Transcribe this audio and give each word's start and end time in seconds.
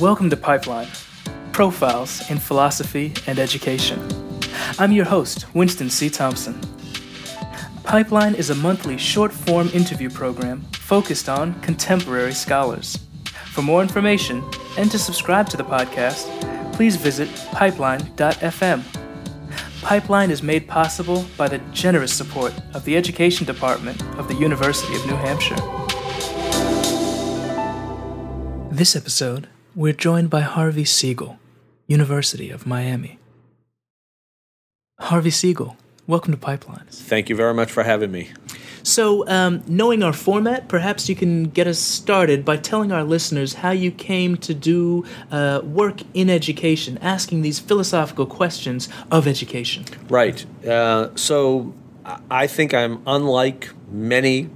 Welcome 0.00 0.30
to 0.30 0.36
Pipeline 0.38 0.88
Profiles 1.52 2.30
in 2.30 2.38
Philosophy 2.38 3.12
and 3.26 3.38
Education. 3.38 4.00
I'm 4.78 4.92
your 4.92 5.04
host, 5.04 5.44
Winston 5.54 5.90
C. 5.90 6.08
Thompson. 6.08 6.58
Pipeline 7.84 8.34
is 8.34 8.48
a 8.48 8.54
monthly 8.54 8.96
short 8.96 9.30
form 9.30 9.68
interview 9.74 10.08
program 10.08 10.62
focused 10.72 11.28
on 11.28 11.60
contemporary 11.60 12.32
scholars. 12.32 12.98
For 13.52 13.60
more 13.60 13.82
information 13.82 14.42
and 14.78 14.90
to 14.90 14.98
subscribe 14.98 15.50
to 15.50 15.58
the 15.58 15.64
podcast, 15.64 16.24
please 16.72 16.96
visit 16.96 17.28
pipeline.fm. 17.52 18.82
Pipeline 19.82 20.30
is 20.30 20.42
made 20.42 20.66
possible 20.66 21.26
by 21.36 21.46
the 21.46 21.58
generous 21.72 22.14
support 22.14 22.54
of 22.72 22.86
the 22.86 22.96
Education 22.96 23.44
Department 23.44 24.02
of 24.16 24.28
the 24.28 24.34
University 24.36 24.94
of 24.94 25.04
New 25.04 25.16
Hampshire. 25.16 25.56
This 28.74 28.96
episode, 28.96 29.48
we're 29.74 29.92
joined 29.92 30.30
by 30.30 30.40
Harvey 30.40 30.84
Siegel, 30.84 31.38
University 31.86 32.50
of 32.50 32.66
Miami. 32.66 33.18
Harvey 34.98 35.30
Siegel, 35.30 35.76
welcome 36.06 36.32
to 36.32 36.38
Pipelines. 36.38 36.94
Thank 36.94 37.28
you 37.28 37.36
very 37.36 37.54
much 37.54 37.70
for 37.70 37.82
having 37.84 38.10
me. 38.10 38.30
So, 38.82 39.28
um, 39.28 39.62
knowing 39.66 40.02
our 40.02 40.12
format, 40.12 40.68
perhaps 40.68 41.08
you 41.08 41.14
can 41.14 41.44
get 41.44 41.66
us 41.66 41.78
started 41.78 42.44
by 42.44 42.56
telling 42.56 42.92
our 42.92 43.04
listeners 43.04 43.54
how 43.54 43.70
you 43.70 43.90
came 43.90 44.36
to 44.38 44.54
do 44.54 45.04
uh, 45.30 45.60
work 45.62 46.00
in 46.14 46.30
education, 46.30 46.98
asking 47.02 47.42
these 47.42 47.58
philosophical 47.58 48.26
questions 48.26 48.88
of 49.10 49.26
education. 49.26 49.84
Right. 50.08 50.44
Uh, 50.66 51.14
so, 51.14 51.74
I 52.30 52.46
think 52.46 52.72
I'm 52.72 53.02
unlike 53.06 53.70
many 53.90 54.48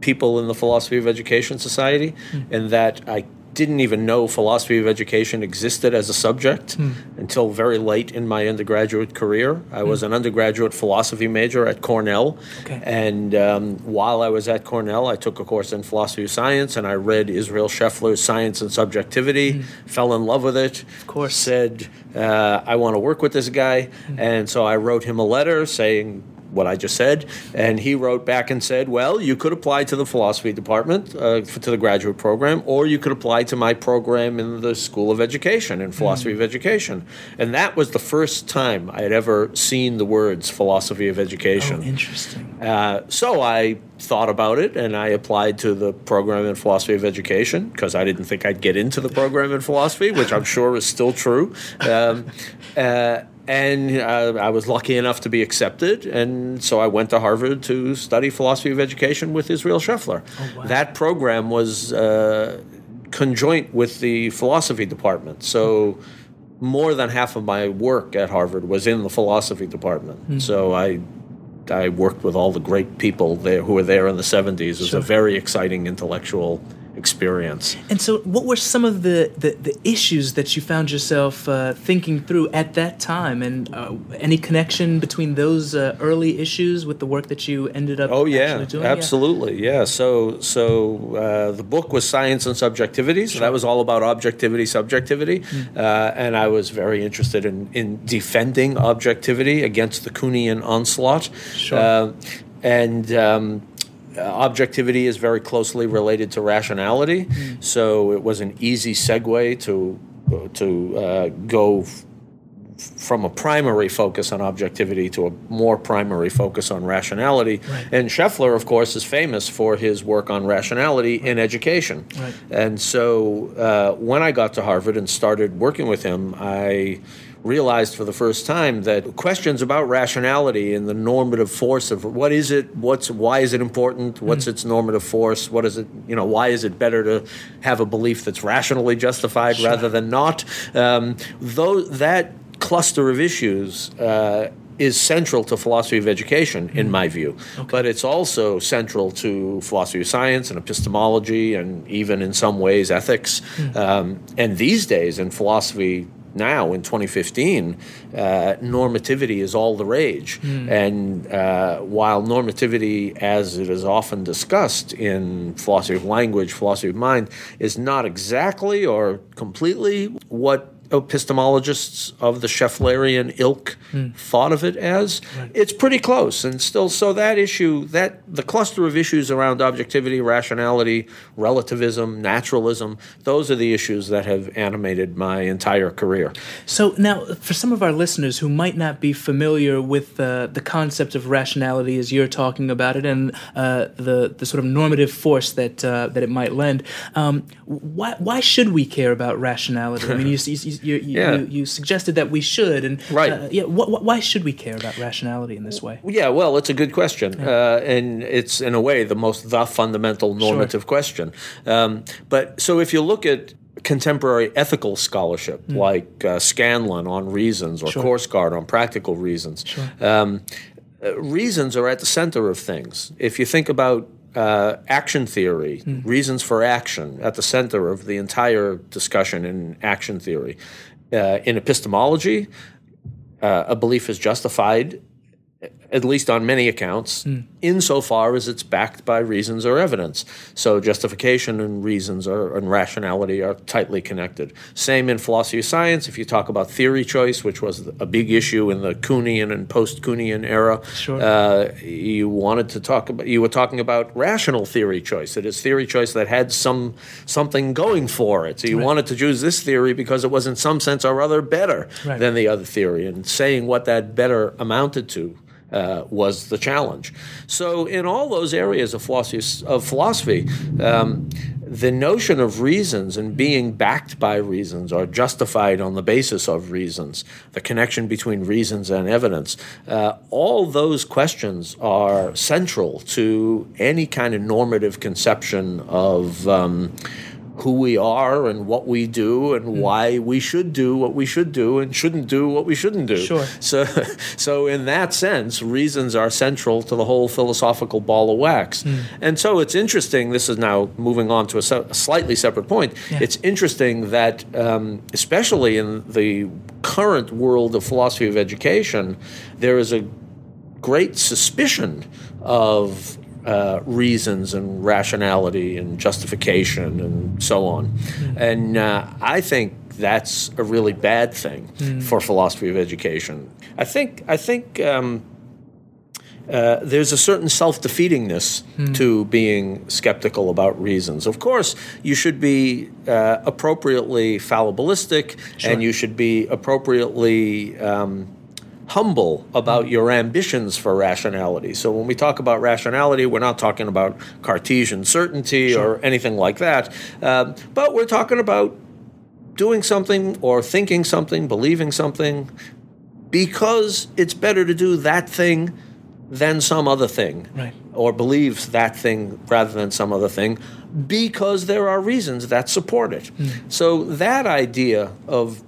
people 0.00 0.38
in 0.38 0.46
the 0.46 0.54
philosophy 0.54 0.98
of 0.98 1.06
education 1.06 1.58
society 1.58 2.14
mm. 2.30 2.50
in 2.52 2.68
that 2.68 3.08
I 3.08 3.24
didn't 3.54 3.80
even 3.80 4.04
know 4.04 4.26
philosophy 4.26 4.78
of 4.78 4.86
education 4.86 5.42
existed 5.42 5.94
as 5.94 6.08
a 6.08 6.14
subject 6.14 6.76
mm. 6.76 6.92
until 7.16 7.48
very 7.50 7.78
late 7.78 8.10
in 8.10 8.26
my 8.26 8.48
undergraduate 8.48 9.14
career. 9.14 9.62
I 9.72 9.80
mm. 9.80 9.86
was 9.86 10.02
an 10.02 10.12
undergraduate 10.12 10.74
philosophy 10.74 11.28
major 11.28 11.66
at 11.66 11.80
Cornell. 11.80 12.36
Okay. 12.60 12.82
And 12.84 13.34
um, 13.34 13.76
while 13.84 14.22
I 14.22 14.28
was 14.28 14.48
at 14.48 14.64
Cornell, 14.64 15.06
I 15.06 15.16
took 15.16 15.38
a 15.40 15.44
course 15.44 15.72
in 15.72 15.82
philosophy 15.82 16.24
of 16.24 16.30
science 16.30 16.76
and 16.76 16.86
I 16.86 16.94
read 16.94 17.30
Israel 17.30 17.68
Scheffler's 17.68 18.22
Science 18.22 18.60
and 18.60 18.72
Subjectivity, 18.72 19.54
mm. 19.54 19.64
fell 19.86 20.14
in 20.14 20.24
love 20.26 20.42
with 20.42 20.56
it. 20.56 20.82
Of 21.00 21.06
course. 21.06 21.36
Said, 21.36 21.88
uh, 22.14 22.62
I 22.66 22.76
want 22.76 22.94
to 22.94 22.98
work 22.98 23.22
with 23.22 23.32
this 23.32 23.48
guy. 23.48 23.82
Hmm. 24.06 24.18
And 24.18 24.48
so 24.48 24.64
I 24.64 24.76
wrote 24.76 25.04
him 25.04 25.18
a 25.18 25.24
letter 25.24 25.66
saying, 25.66 26.22
what 26.54 26.66
I 26.66 26.76
just 26.76 26.96
said. 26.96 27.26
And 27.52 27.80
he 27.80 27.94
wrote 27.94 28.24
back 28.24 28.50
and 28.50 28.62
said, 28.62 28.88
Well, 28.88 29.20
you 29.20 29.36
could 29.36 29.52
apply 29.52 29.84
to 29.84 29.96
the 29.96 30.06
philosophy 30.06 30.52
department, 30.52 31.14
uh, 31.14 31.42
to 31.42 31.70
the 31.70 31.76
graduate 31.76 32.16
program, 32.16 32.62
or 32.66 32.86
you 32.86 32.98
could 32.98 33.12
apply 33.12 33.44
to 33.44 33.56
my 33.56 33.74
program 33.74 34.38
in 34.38 34.60
the 34.60 34.74
School 34.74 35.10
of 35.10 35.20
Education, 35.20 35.80
in 35.80 35.92
philosophy 35.92 36.30
mm. 36.30 36.34
of 36.34 36.40
education. 36.40 37.06
And 37.38 37.54
that 37.54 37.76
was 37.76 37.90
the 37.90 37.98
first 37.98 38.48
time 38.48 38.90
I 38.90 39.02
had 39.02 39.12
ever 39.12 39.50
seen 39.54 39.98
the 39.98 40.04
words 40.04 40.50
philosophy 40.50 41.08
of 41.08 41.18
education. 41.18 41.80
Oh, 41.80 41.84
interesting. 41.84 42.58
Uh, 42.60 43.02
so 43.08 43.40
I 43.40 43.78
thought 43.98 44.28
about 44.28 44.58
it 44.58 44.76
and 44.76 44.96
I 44.96 45.08
applied 45.08 45.58
to 45.60 45.74
the 45.74 45.92
program 45.92 46.46
in 46.46 46.54
philosophy 46.54 46.94
of 46.94 47.04
education 47.04 47.68
because 47.68 47.94
I 47.94 48.04
didn't 48.04 48.24
think 48.24 48.44
I'd 48.44 48.60
get 48.60 48.76
into 48.76 49.00
the 49.00 49.08
program 49.08 49.52
in 49.52 49.60
philosophy, 49.60 50.10
which 50.10 50.32
I'm 50.32 50.44
sure 50.44 50.76
is 50.76 50.84
still 50.84 51.12
true. 51.12 51.54
Um, 51.80 52.26
uh, 52.76 53.22
and 53.46 53.98
uh, 53.98 54.34
I 54.40 54.50
was 54.50 54.68
lucky 54.68 54.96
enough 54.96 55.20
to 55.22 55.28
be 55.28 55.42
accepted, 55.42 56.06
and 56.06 56.62
so 56.62 56.80
I 56.80 56.86
went 56.86 57.10
to 57.10 57.20
Harvard 57.20 57.62
to 57.64 57.94
study 57.94 58.30
philosophy 58.30 58.70
of 58.70 58.80
education 58.80 59.32
with 59.32 59.50
Israel 59.50 59.78
Scheffler. 59.78 60.22
Oh, 60.40 60.58
wow. 60.58 60.64
That 60.64 60.94
program 60.94 61.50
was 61.50 61.92
uh, 61.92 62.62
conjoint 63.10 63.74
with 63.74 64.00
the 64.00 64.30
philosophy 64.30 64.86
department, 64.86 65.42
so 65.42 65.98
more 66.60 66.94
than 66.94 67.10
half 67.10 67.36
of 67.36 67.44
my 67.44 67.68
work 67.68 68.16
at 68.16 68.30
Harvard 68.30 68.68
was 68.68 68.86
in 68.86 69.02
the 69.02 69.10
philosophy 69.10 69.66
department. 69.66 70.22
Mm-hmm. 70.22 70.38
So 70.38 70.72
I 70.74 71.00
I 71.70 71.88
worked 71.88 72.24
with 72.24 72.34
all 72.34 72.52
the 72.52 72.60
great 72.60 72.98
people 72.98 73.36
there 73.36 73.62
who 73.62 73.74
were 73.74 73.82
there 73.82 74.06
in 74.06 74.16
the 74.16 74.22
70s. 74.22 74.60
It 74.60 74.68
was 74.80 74.88
sure. 74.88 74.98
a 75.00 75.02
very 75.02 75.36
exciting 75.36 75.86
intellectual 75.86 76.62
experience. 76.96 77.76
And 77.90 78.00
so, 78.00 78.18
what 78.18 78.44
were 78.44 78.56
some 78.56 78.84
of 78.84 79.02
the, 79.02 79.30
the, 79.36 79.50
the 79.50 79.76
issues 79.84 80.34
that 80.34 80.56
you 80.56 80.62
found 80.62 80.90
yourself 80.90 81.48
uh, 81.48 81.72
thinking 81.74 82.20
through 82.20 82.50
at 82.50 82.74
that 82.74 83.00
time? 83.00 83.42
And 83.42 83.72
uh, 83.74 83.94
any 84.18 84.38
connection 84.38 85.00
between 85.00 85.34
those 85.34 85.74
uh, 85.74 85.96
early 86.00 86.38
issues 86.38 86.86
with 86.86 86.98
the 86.98 87.06
work 87.06 87.26
that 87.28 87.48
you 87.48 87.68
ended 87.68 88.00
up 88.00 88.10
oh, 88.10 88.24
yeah, 88.24 88.64
doing? 88.64 88.86
Absolutely, 88.86 89.62
yeah. 89.62 89.72
yeah. 89.72 89.84
So, 89.84 90.40
so 90.40 91.16
uh, 91.16 91.52
the 91.52 91.64
book 91.64 91.92
was 91.92 92.08
Science 92.08 92.46
and 92.46 92.56
Subjectivity. 92.56 93.26
So, 93.26 93.32
sure. 93.34 93.40
that 93.40 93.52
was 93.52 93.64
all 93.64 93.80
about 93.80 94.02
objectivity, 94.02 94.66
subjectivity. 94.66 95.40
Mm. 95.40 95.76
and 96.16 96.36
I 96.36 96.48
was 96.48 96.70
very 96.70 97.04
interested 97.04 97.44
in, 97.44 97.68
in 97.72 98.04
defending 98.04 98.78
objectivity 98.78 99.62
against 99.62 100.04
the 100.04 100.10
Kuhnian 100.10 100.64
onslaught. 100.64 101.30
Sure. 101.54 101.78
Uh, 101.78 102.12
and 102.62 103.12
um, 103.12 103.62
objectivity 104.18 105.06
is 105.06 105.16
very 105.16 105.40
closely 105.40 105.86
related 105.86 106.32
to 106.32 106.40
rationality, 106.40 107.24
mm. 107.24 107.62
so 107.62 108.12
it 108.12 108.22
was 108.22 108.40
an 108.40 108.54
easy 108.60 108.94
segue 108.94 109.60
to 109.60 109.98
to 110.54 110.98
uh, 110.98 111.28
go 111.46 111.82
f- 111.82 112.04
from 112.78 113.24
a 113.24 113.30
primary 113.30 113.88
focus 113.88 114.32
on 114.32 114.40
objectivity 114.40 115.08
to 115.10 115.26
a 115.26 115.30
more 115.48 115.76
primary 115.76 116.28
focus 116.28 116.70
on 116.70 116.84
rationality. 116.84 117.60
Right. 117.68 117.86
And 117.92 118.08
Scheffler, 118.08 118.54
of 118.56 118.66
course, 118.66 118.96
is 118.96 119.04
famous 119.04 119.48
for 119.48 119.76
his 119.76 120.02
work 120.02 120.30
on 120.30 120.46
rationality 120.46 121.18
right. 121.18 121.28
in 121.28 121.38
education. 121.38 122.06
Right. 122.18 122.34
And 122.50 122.80
so 122.80 123.48
uh, 123.56 123.92
when 123.96 124.22
I 124.22 124.32
got 124.32 124.54
to 124.54 124.62
Harvard 124.62 124.96
and 124.96 125.08
started 125.08 125.58
working 125.58 125.86
with 125.86 126.02
him, 126.02 126.34
I 126.38 127.00
realized 127.44 127.94
for 127.94 128.04
the 128.04 128.12
first 128.12 128.46
time 128.46 128.82
that 128.82 129.16
questions 129.16 129.60
about 129.60 129.86
rationality 129.86 130.74
and 130.74 130.88
the 130.88 130.94
normative 130.94 131.50
force 131.50 131.90
of 131.90 132.02
what 132.04 132.32
is 132.32 132.50
it, 132.50 132.74
what's 132.74 133.10
why 133.10 133.40
is 133.40 133.52
it 133.52 133.60
important, 133.60 134.20
what's 134.22 134.46
mm. 134.46 134.48
its 134.48 134.64
normative 134.64 135.04
force, 135.04 135.50
what 135.50 135.66
is 135.66 135.76
it, 135.76 135.86
you 136.08 136.16
know, 136.16 136.24
why 136.24 136.48
is 136.48 136.64
it 136.64 136.78
better 136.78 137.04
to 137.04 137.26
have 137.60 137.80
a 137.80 137.86
belief 137.86 138.24
that's 138.24 138.42
rationally 138.42 138.96
justified 138.96 139.56
sure. 139.56 139.68
rather 139.68 139.90
than 139.90 140.08
not? 140.08 140.44
Um, 140.74 141.16
though 141.38 141.82
that 141.82 142.32
cluster 142.58 143.10
of 143.10 143.20
issues. 143.20 143.90
Uh, 144.00 144.50
is 144.76 145.00
central 145.00 145.44
to 145.44 145.56
philosophy 145.56 145.98
of 145.98 146.08
education, 146.08 146.68
in 146.74 146.88
mm. 146.88 146.90
my 146.90 147.06
view. 147.06 147.36
Okay. 147.56 147.68
But 147.70 147.86
it's 147.86 148.02
also 148.02 148.58
central 148.58 149.12
to 149.12 149.60
philosophy 149.60 150.00
of 150.00 150.08
science 150.08 150.50
and 150.50 150.58
epistemology 150.58 151.54
and 151.54 151.86
even 151.86 152.20
in 152.20 152.32
some 152.32 152.58
ways 152.58 152.90
ethics. 152.90 153.40
Mm. 153.56 153.76
Um, 153.76 154.20
and 154.36 154.58
these 154.58 154.86
days 154.86 155.20
in 155.20 155.30
philosophy 155.30 156.08
now 156.34 156.72
in 156.72 156.82
2015, 156.82 157.76
uh, 158.14 158.18
normativity 158.60 159.38
is 159.38 159.54
all 159.54 159.76
the 159.76 159.84
rage. 159.84 160.40
Mm. 160.42 160.70
And 160.70 161.26
uh, 161.32 161.80
while 161.80 162.22
normativity, 162.22 163.16
as 163.18 163.58
it 163.58 163.70
is 163.70 163.84
often 163.84 164.24
discussed 164.24 164.92
in 164.92 165.54
philosophy 165.54 165.96
of 165.96 166.04
language, 166.04 166.52
philosophy 166.52 166.88
of 166.88 166.96
mind, 166.96 167.30
is 167.58 167.78
not 167.78 168.04
exactly 168.04 168.84
or 168.84 169.20
completely 169.36 170.06
what 170.28 170.73
epistemologists 171.00 172.12
of 172.20 172.40
the 172.40 172.46
Schefflerian 172.46 173.38
ilk 173.38 173.76
mm. 173.92 174.14
thought 174.16 174.52
of 174.52 174.64
it 174.64 174.76
as. 174.76 175.20
Right. 175.38 175.50
It's 175.54 175.72
pretty 175.72 175.98
close, 175.98 176.44
and 176.44 176.60
still, 176.60 176.88
so 176.88 177.12
that 177.12 177.38
issue, 177.38 177.86
that 177.86 178.22
the 178.26 178.42
cluster 178.42 178.86
of 178.86 178.96
issues 178.96 179.30
around 179.30 179.62
objectivity, 179.62 180.20
rationality, 180.20 181.08
relativism, 181.36 182.20
naturalism, 182.20 182.98
those 183.22 183.50
are 183.50 183.56
the 183.56 183.72
issues 183.72 184.08
that 184.08 184.26
have 184.26 184.56
animated 184.56 185.16
my 185.16 185.42
entire 185.42 185.90
career. 185.90 186.32
So 186.66 186.94
now, 186.98 187.24
for 187.34 187.54
some 187.54 187.72
of 187.72 187.82
our 187.82 187.92
listeners 187.92 188.38
who 188.38 188.48
might 188.48 188.76
not 188.76 189.00
be 189.00 189.12
familiar 189.12 189.80
with 189.80 190.18
uh, 190.20 190.48
the 190.48 190.60
concept 190.60 191.14
of 191.14 191.28
rationality 191.28 191.98
as 191.98 192.12
you're 192.12 192.28
talking 192.28 192.70
about 192.70 192.96
it, 192.96 193.06
and 193.06 193.34
uh, 193.54 193.86
the 193.96 194.34
the 194.36 194.46
sort 194.46 194.58
of 194.58 194.64
normative 194.64 195.10
force 195.10 195.52
that 195.52 195.84
uh, 195.84 196.08
that 196.08 196.22
it 196.22 196.30
might 196.30 196.52
lend, 196.52 196.82
um, 197.14 197.46
why 197.64 198.14
why 198.18 198.40
should 198.40 198.72
we 198.72 198.84
care 198.84 199.12
about 199.12 199.38
rationality? 199.38 200.10
I 200.10 200.14
mean, 200.14 200.26
you, 200.26 200.38
you 200.82 200.83
you, 200.84 200.96
you, 200.96 201.20
yeah. 201.20 201.34
you, 201.36 201.46
you, 201.46 201.66
suggested 201.66 202.14
that 202.14 202.30
we 202.30 202.40
should, 202.40 202.84
and 202.84 203.10
right. 203.10 203.32
Uh, 203.32 203.48
yeah, 203.50 203.64
wh- 203.64 203.88
wh- 203.88 204.02
why 204.02 204.20
should 204.20 204.44
we 204.44 204.52
care 204.52 204.76
about 204.76 204.96
rationality 204.98 205.56
in 205.56 205.64
this 205.64 205.82
way? 205.82 206.00
Yeah, 206.04 206.28
well, 206.28 206.56
it's 206.56 206.70
a 206.70 206.74
good 206.74 206.92
question, 206.92 207.38
yeah. 207.38 207.48
uh, 207.48 207.80
and 207.84 208.22
it's 208.22 208.60
in 208.60 208.74
a 208.74 208.80
way 208.80 209.04
the 209.04 209.16
most 209.16 209.50
the 209.50 209.66
fundamental 209.66 210.34
normative 210.34 210.82
sure. 210.82 210.88
question. 210.88 211.32
Um, 211.66 212.04
but 212.28 212.60
so 212.60 212.80
if 212.80 212.92
you 212.92 213.00
look 213.00 213.26
at 213.26 213.54
contemporary 213.82 214.50
ethical 214.56 214.96
scholarship 214.96 215.66
mm. 215.66 215.76
like 215.76 216.24
uh, 216.24 216.38
Scanlon 216.38 217.06
on 217.06 217.30
reasons 217.30 217.82
or 217.82 217.90
sure. 217.90 218.02
Korsgaard 218.02 218.56
on 218.56 218.64
practical 218.66 219.16
reasons. 219.16 219.64
Sure. 219.66 219.90
Um, 220.00 220.42
uh, 221.04 221.18
reasons 221.20 221.76
are 221.76 221.86
at 221.88 221.98
the 221.98 222.06
center 222.06 222.48
of 222.48 222.58
things. 222.58 223.12
If 223.18 223.38
you 223.38 223.44
think 223.44 223.68
about 223.68 224.08
uh, 224.34 224.76
action 224.88 225.26
theory, 225.26 225.82
mm. 225.84 226.04
reasons 226.04 226.42
for 226.42 226.62
action, 226.62 227.20
at 227.22 227.34
the 227.34 227.42
center 227.42 227.88
of 227.88 228.06
the 228.06 228.16
entire 228.16 228.76
discussion 228.76 229.44
in 229.44 229.76
action 229.82 230.18
theory. 230.18 230.56
Uh, 231.12 231.38
in 231.44 231.56
epistemology, 231.56 232.48
uh, 233.42 233.64
a 233.68 233.76
belief 233.76 234.08
is 234.08 234.18
justified 234.18 235.00
at 235.92 236.04
least 236.04 236.28
on 236.28 236.44
many 236.44 236.66
accounts, 236.68 237.24
insofar 237.62 238.34
as 238.34 238.48
it's 238.48 238.62
backed 238.64 239.04
by 239.04 239.18
reasons 239.18 239.64
or 239.64 239.78
evidence. 239.78 240.24
So 240.54 240.80
justification 240.80 241.60
and 241.60 241.84
reasons 241.84 242.26
are, 242.26 242.56
and 242.56 242.68
rationality 242.68 243.42
are 243.42 243.54
tightly 243.54 244.02
connected. 244.02 244.52
Same 244.74 245.08
in 245.08 245.18
philosophy 245.18 245.60
of 245.60 245.64
science. 245.64 246.08
If 246.08 246.18
you 246.18 246.24
talk 246.24 246.48
about 246.48 246.68
theory 246.70 247.04
choice, 247.04 247.44
which 247.44 247.62
was 247.62 247.86
a 248.00 248.06
big 248.06 248.30
issue 248.32 248.70
in 248.70 248.80
the 248.82 248.94
Kuhnian 248.94 249.52
and 249.52 249.68
post-Kuhnian 249.68 250.44
era, 250.44 250.80
Sure. 250.94 251.22
uh, 251.22 251.72
you 251.80 252.28
wanted 252.28 252.68
to 252.70 252.80
talk 252.80 253.08
about 253.08 253.26
you 253.28 253.40
were 253.40 253.48
talking 253.48 253.78
about 253.80 254.14
rational 254.16 254.66
theory 254.66 255.00
choice. 255.00 255.36
It 255.36 255.46
is 255.46 255.60
theory 255.62 255.86
choice 255.86 256.12
that 256.14 256.26
had 256.28 256.52
some 256.52 256.94
something 257.24 257.72
going 257.72 258.08
for 258.08 258.46
it. 258.46 258.60
So 258.60 258.68
you 258.68 258.78
wanted 258.78 259.06
to 259.06 259.16
choose 259.16 259.40
this 259.40 259.62
theory 259.62 259.92
because 259.94 260.24
it 260.24 260.30
was 260.30 260.46
in 260.46 260.56
some 260.56 260.80
sense 260.80 261.04
or 261.04 261.22
other 261.22 261.40
better 261.40 261.88
Right. 262.04 262.18
than 262.18 262.34
the 262.34 262.48
other 262.48 262.64
theory, 262.64 263.06
and 263.06 263.24
saying 263.26 263.66
what 263.66 263.84
that 263.84 264.14
better 264.16 264.54
amounted 264.58 265.08
to. 265.10 265.36
Uh, 265.74 266.04
was 266.08 266.50
the 266.50 266.58
challenge. 266.58 267.12
So, 267.48 267.86
in 267.86 268.06
all 268.06 268.28
those 268.28 268.54
areas 268.54 268.94
of 268.94 269.02
philosophy, 269.02 269.42
of 269.66 269.84
philosophy 269.84 270.48
um, 270.80 271.28
the 271.66 271.90
notion 271.90 272.38
of 272.38 272.60
reasons 272.60 273.16
and 273.16 273.36
being 273.36 273.72
backed 273.72 274.20
by 274.20 274.36
reasons 274.36 274.92
or 274.92 275.06
justified 275.06 275.80
on 275.80 275.94
the 275.94 276.02
basis 276.02 276.48
of 276.48 276.70
reasons, 276.70 277.24
the 277.52 277.60
connection 277.60 278.06
between 278.06 278.44
reasons 278.44 278.90
and 278.90 279.08
evidence, 279.08 279.56
uh, 279.88 280.12
all 280.30 280.66
those 280.66 281.04
questions 281.04 281.76
are 281.80 282.36
central 282.36 283.00
to 283.00 283.66
any 283.80 284.06
kind 284.06 284.34
of 284.34 284.42
normative 284.42 285.00
conception 285.00 285.80
of. 285.88 286.46
Um, 286.46 286.94
who 287.56 287.72
we 287.72 287.96
are 287.96 288.48
and 288.48 288.66
what 288.66 288.86
we 288.86 289.06
do 289.06 289.54
and 289.54 289.80
why 289.80 290.18
we 290.18 290.40
should 290.40 290.72
do 290.72 290.96
what 290.96 291.14
we 291.14 291.24
should 291.24 291.52
do 291.52 291.78
and 291.78 291.94
shouldn't 291.94 292.26
do 292.26 292.48
what 292.48 292.66
we 292.66 292.74
shouldn't 292.74 293.06
do. 293.06 293.16
Sure. 293.16 293.46
So, 293.60 293.84
so 294.36 294.66
in 294.66 294.84
that 294.86 295.14
sense, 295.14 295.62
reasons 295.62 296.14
are 296.14 296.28
central 296.28 296.82
to 296.82 296.96
the 296.96 297.04
whole 297.04 297.28
philosophical 297.28 298.00
ball 298.00 298.30
of 298.30 298.38
wax. 298.38 298.84
And 299.20 299.38
so 299.38 299.60
it's 299.60 299.74
interesting. 299.74 300.30
This 300.30 300.48
is 300.48 300.58
now 300.58 300.90
moving 300.98 301.30
on 301.30 301.46
to 301.48 301.58
a, 301.58 301.62
se- 301.62 301.86
a 301.88 301.94
slightly 301.94 302.34
separate 302.36 302.68
point. 302.68 302.92
Yeah. 303.10 303.20
It's 303.22 303.38
interesting 303.42 304.10
that, 304.10 304.44
um, 304.54 305.02
especially 305.12 305.78
in 305.78 306.04
the 306.10 306.50
current 306.82 307.32
world 307.32 307.74
of 307.74 307.84
philosophy 307.84 308.26
of 308.26 308.36
education, 308.36 309.16
there 309.58 309.78
is 309.78 309.92
a 309.92 310.04
great 310.80 311.16
suspicion 311.16 312.04
of 312.42 313.16
uh, 313.44 313.80
reasons 313.84 314.54
and 314.54 314.84
rationality 314.84 315.76
and 315.76 315.98
justification 315.98 317.00
and 317.00 317.42
so 317.42 317.66
on. 317.66 317.92
And 318.36 318.76
uh, 318.76 319.06
I 319.20 319.40
think 319.40 319.74
that's 319.98 320.50
a 320.58 320.62
really 320.62 320.92
bad 320.92 321.32
thing 321.34 321.68
for 322.00 322.20
philosophy 322.20 322.68
of 322.68 322.76
education. 322.76 323.50
I 323.78 323.84
think 323.84 324.24
I 324.28 324.36
think 324.36 324.80
um, 324.80 325.22
uh, 326.50 326.80
there's 326.82 327.12
a 327.12 327.16
certain 327.16 327.48
self-defeatingness 327.48 328.62
to 328.96 329.24
being 329.26 329.88
skeptical 329.88 330.50
about 330.50 330.80
reasons. 330.82 331.26
Of 331.26 331.38
course, 331.38 331.74
you 332.02 332.14
should 332.14 332.38
be 332.40 332.90
uh, 333.08 333.38
appropriately 333.46 334.38
fallibilistic, 334.38 335.36
and 335.72 335.82
you 335.82 335.92
should 335.92 336.16
be 336.16 336.46
appropriately 336.48 337.78
um, 337.78 338.26
humble 338.86 339.46
about 339.54 339.88
your 339.88 340.10
ambitions 340.10 340.76
for 340.76 340.94
rationality. 340.94 341.72
So 341.74 341.90
when 341.90 342.06
we 342.06 342.14
talk 342.14 342.38
about 342.38 342.60
rationality, 342.60 343.24
we're 343.26 343.38
not 343.38 343.58
talking 343.58 343.88
about 343.88 344.16
Cartesian 344.42 345.04
certainty 345.04 345.74
or 345.74 345.98
anything 346.02 346.36
like 346.36 346.58
that, 346.58 346.92
Um 347.22 347.54
but 347.72 347.94
we're 347.94 348.04
talking 348.06 348.38
about 348.38 348.76
doing 349.56 349.82
something 349.82 350.36
or 350.42 350.62
thinking 350.62 351.04
something, 351.04 351.46
believing 351.48 351.92
something, 351.92 352.50
because 353.30 354.08
it's 354.16 354.34
better 354.34 354.64
to 354.64 354.74
do 354.74 354.96
that 354.96 355.28
thing 355.28 355.72
than 356.30 356.60
some 356.60 356.88
other 356.88 357.06
thing, 357.08 357.46
Right. 357.54 357.72
or 357.92 358.12
believes 358.12 358.68
that 358.70 358.96
thing 358.96 359.38
rather 359.48 359.72
than 359.72 359.90
some 359.90 360.12
other 360.12 360.28
thing, 360.28 360.58
because 361.06 361.66
there 361.66 361.88
are 361.88 362.00
reasons 362.00 362.48
that 362.48 362.68
support 362.68 363.12
it. 363.12 363.30
So 363.68 364.04
that 364.04 364.46
idea 364.46 365.10
of 365.28 365.62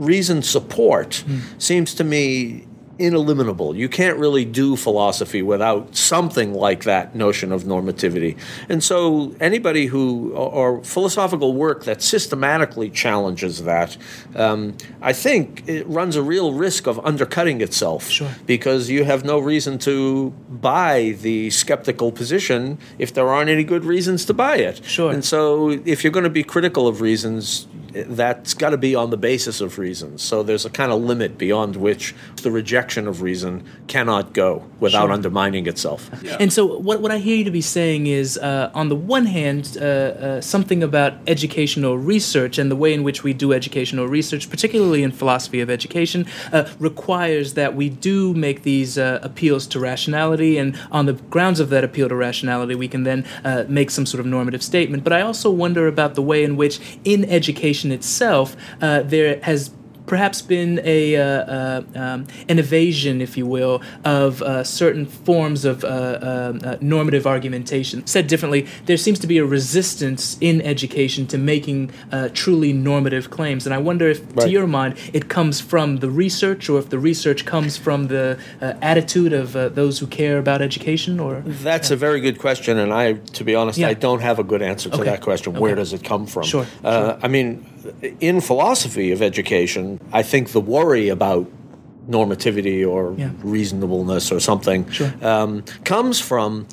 reason 0.00 0.42
support 0.42 1.22
seems 1.58 1.94
to 1.94 2.04
me 2.04 2.66
ineliminable. 3.00 3.74
You 3.74 3.88
can't 3.88 4.18
really 4.18 4.44
do 4.44 4.76
philosophy 4.76 5.40
without 5.40 5.96
something 5.96 6.52
like 6.52 6.84
that 6.84 7.14
notion 7.14 7.50
of 7.50 7.64
normativity. 7.64 8.36
And 8.68 8.84
so 8.84 9.34
anybody 9.40 9.86
who, 9.86 10.32
or, 10.32 10.76
or 10.78 10.84
philosophical 10.84 11.54
work 11.54 11.84
that 11.84 12.02
systematically 12.02 12.90
challenges 12.90 13.64
that, 13.64 13.96
um, 14.34 14.76
I 15.00 15.14
think 15.14 15.66
it 15.66 15.86
runs 15.88 16.14
a 16.16 16.22
real 16.22 16.52
risk 16.52 16.86
of 16.86 16.98
undercutting 17.04 17.62
itself. 17.62 18.10
Sure. 18.10 18.30
Because 18.44 18.90
you 18.90 19.04
have 19.04 19.24
no 19.24 19.38
reason 19.38 19.78
to 19.78 20.30
buy 20.50 21.16
the 21.22 21.48
skeptical 21.50 22.12
position 22.12 22.78
if 22.98 23.14
there 23.14 23.28
aren't 23.28 23.48
any 23.48 23.64
good 23.64 23.84
reasons 23.84 24.26
to 24.26 24.34
buy 24.34 24.56
it. 24.56 24.84
Sure. 24.84 25.10
And 25.10 25.24
so 25.24 25.70
if 25.86 26.04
you're 26.04 26.12
going 26.12 26.24
to 26.24 26.30
be 26.30 26.44
critical 26.44 26.86
of 26.86 27.00
reasons, 27.00 27.66
that's 27.92 28.54
got 28.54 28.70
to 28.70 28.78
be 28.78 28.94
on 28.94 29.10
the 29.10 29.16
basis 29.16 29.60
of 29.60 29.78
reason. 29.78 30.18
So 30.18 30.42
there's 30.42 30.64
a 30.64 30.70
kind 30.70 30.92
of 30.92 31.00
limit 31.00 31.38
beyond 31.38 31.76
which 31.76 32.14
the 32.42 32.50
rejection 32.50 33.06
of 33.08 33.22
reason 33.22 33.64
cannot 33.86 34.32
go 34.32 34.64
without 34.78 35.06
Sure. 35.06 35.12
undermining 35.12 35.66
itself. 35.66 36.10
And 36.38 36.52
so, 36.52 36.78
what, 36.78 37.00
what 37.00 37.10
I 37.10 37.18
hear 37.18 37.36
you 37.36 37.44
to 37.44 37.50
be 37.50 37.60
saying 37.60 38.06
is, 38.06 38.38
uh, 38.38 38.70
on 38.74 38.88
the 38.88 38.96
one 38.96 39.26
hand, 39.26 39.76
uh, 39.80 39.84
uh, 39.84 40.40
something 40.40 40.82
about 40.82 41.14
educational 41.26 41.96
research 41.96 42.58
and 42.58 42.70
the 42.70 42.76
way 42.76 42.92
in 42.92 43.02
which 43.02 43.22
we 43.22 43.32
do 43.32 43.52
educational 43.52 44.06
research, 44.08 44.50
particularly 44.50 45.02
in 45.02 45.10
philosophy 45.10 45.60
of 45.60 45.70
education, 45.70 46.26
uh, 46.52 46.64
requires 46.78 47.54
that 47.54 47.74
we 47.74 47.88
do 47.88 48.34
make 48.34 48.62
these 48.62 48.98
uh, 48.98 49.18
appeals 49.22 49.66
to 49.68 49.80
rationality, 49.80 50.58
and 50.58 50.78
on 50.90 51.06
the 51.06 51.14
grounds 51.14 51.60
of 51.60 51.70
that 51.70 51.82
appeal 51.84 52.08
to 52.08 52.14
rationality, 52.14 52.74
we 52.74 52.88
can 52.88 53.04
then 53.04 53.24
uh, 53.44 53.64
make 53.68 53.90
some 53.90 54.04
sort 54.06 54.20
of 54.20 54.26
normative 54.26 54.62
statement. 54.62 55.02
But 55.02 55.12
I 55.12 55.22
also 55.22 55.50
wonder 55.50 55.86
about 55.86 56.14
the 56.14 56.22
way 56.22 56.44
in 56.44 56.56
which, 56.56 56.78
in 57.04 57.24
education 57.24 57.79
itself, 57.84 58.56
uh, 58.80 59.02
there 59.02 59.40
has 59.42 59.70
perhaps 60.10 60.42
been 60.42 60.80
a 60.84 61.14
uh, 61.14 61.24
uh, 61.24 61.82
um, 61.94 62.26
an 62.48 62.58
evasion, 62.58 63.20
if 63.20 63.36
you 63.36 63.46
will, 63.46 63.80
of 64.04 64.42
uh, 64.42 64.64
certain 64.64 65.06
forms 65.06 65.64
of 65.64 65.84
uh, 65.84 66.76
normative 66.80 67.28
argumentation. 67.28 68.04
Said 68.08 68.26
differently, 68.26 68.66
there 68.86 68.96
seems 68.96 69.20
to 69.20 69.28
be 69.28 69.38
a 69.38 69.44
resistance 69.44 70.36
in 70.40 70.60
education 70.62 71.28
to 71.28 71.38
making 71.38 71.92
uh, 72.10 72.28
truly 72.34 72.72
normative 72.72 73.30
claims, 73.30 73.66
and 73.66 73.72
I 73.72 73.78
wonder 73.78 74.08
if, 74.08 74.20
to 74.36 74.50
your 74.50 74.66
mind, 74.66 74.98
it 75.12 75.28
comes 75.28 75.60
from 75.60 75.98
the 75.98 76.10
research, 76.10 76.68
or 76.68 76.80
if 76.80 76.90
the 76.90 76.98
research 76.98 77.46
comes 77.46 77.76
from 77.76 78.08
the 78.08 78.36
uh, 78.60 78.74
attitude 78.82 79.32
of 79.32 79.54
uh, 79.54 79.68
those 79.68 80.00
who 80.00 80.08
care 80.08 80.38
about 80.38 80.60
education, 80.60 81.20
or 81.20 81.42
That's 81.46 81.92
a 81.92 81.96
very 81.96 82.20
good 82.20 82.40
question, 82.40 82.78
and 82.78 82.92
I, 82.92 83.12
to 83.38 83.44
be 83.44 83.54
honest, 83.54 83.78
Yeah. 83.78 83.90
I 83.90 83.94
don't 83.94 84.22
have 84.22 84.40
a 84.40 84.44
good 84.44 84.62
answer 84.62 84.90
to 84.90 84.96
Okay. 84.96 85.04
that 85.04 85.20
question. 85.20 85.52
Where 85.54 85.76
does 85.76 85.92
it 85.92 86.02
come 86.02 86.26
from? 86.26 86.42
Sure, 86.42 86.66
Uh, 86.82 87.16
I 87.22 87.28
mean, 87.28 87.64
in 88.20 88.40
philosophy 88.40 89.12
of 89.12 89.20
education, 89.22 90.00
I 90.12 90.22
think 90.22 90.50
the 90.50 90.60
worry 90.60 91.08
about 91.08 91.46
normativity 92.08 92.86
or 92.88 93.14
Yeah. 93.16 93.30
reasonableness 93.42 94.32
or 94.32 94.40
something 94.40 94.88
Sure. 94.90 95.12
um, 95.22 95.62
comes 95.84 96.18
from 96.20 96.66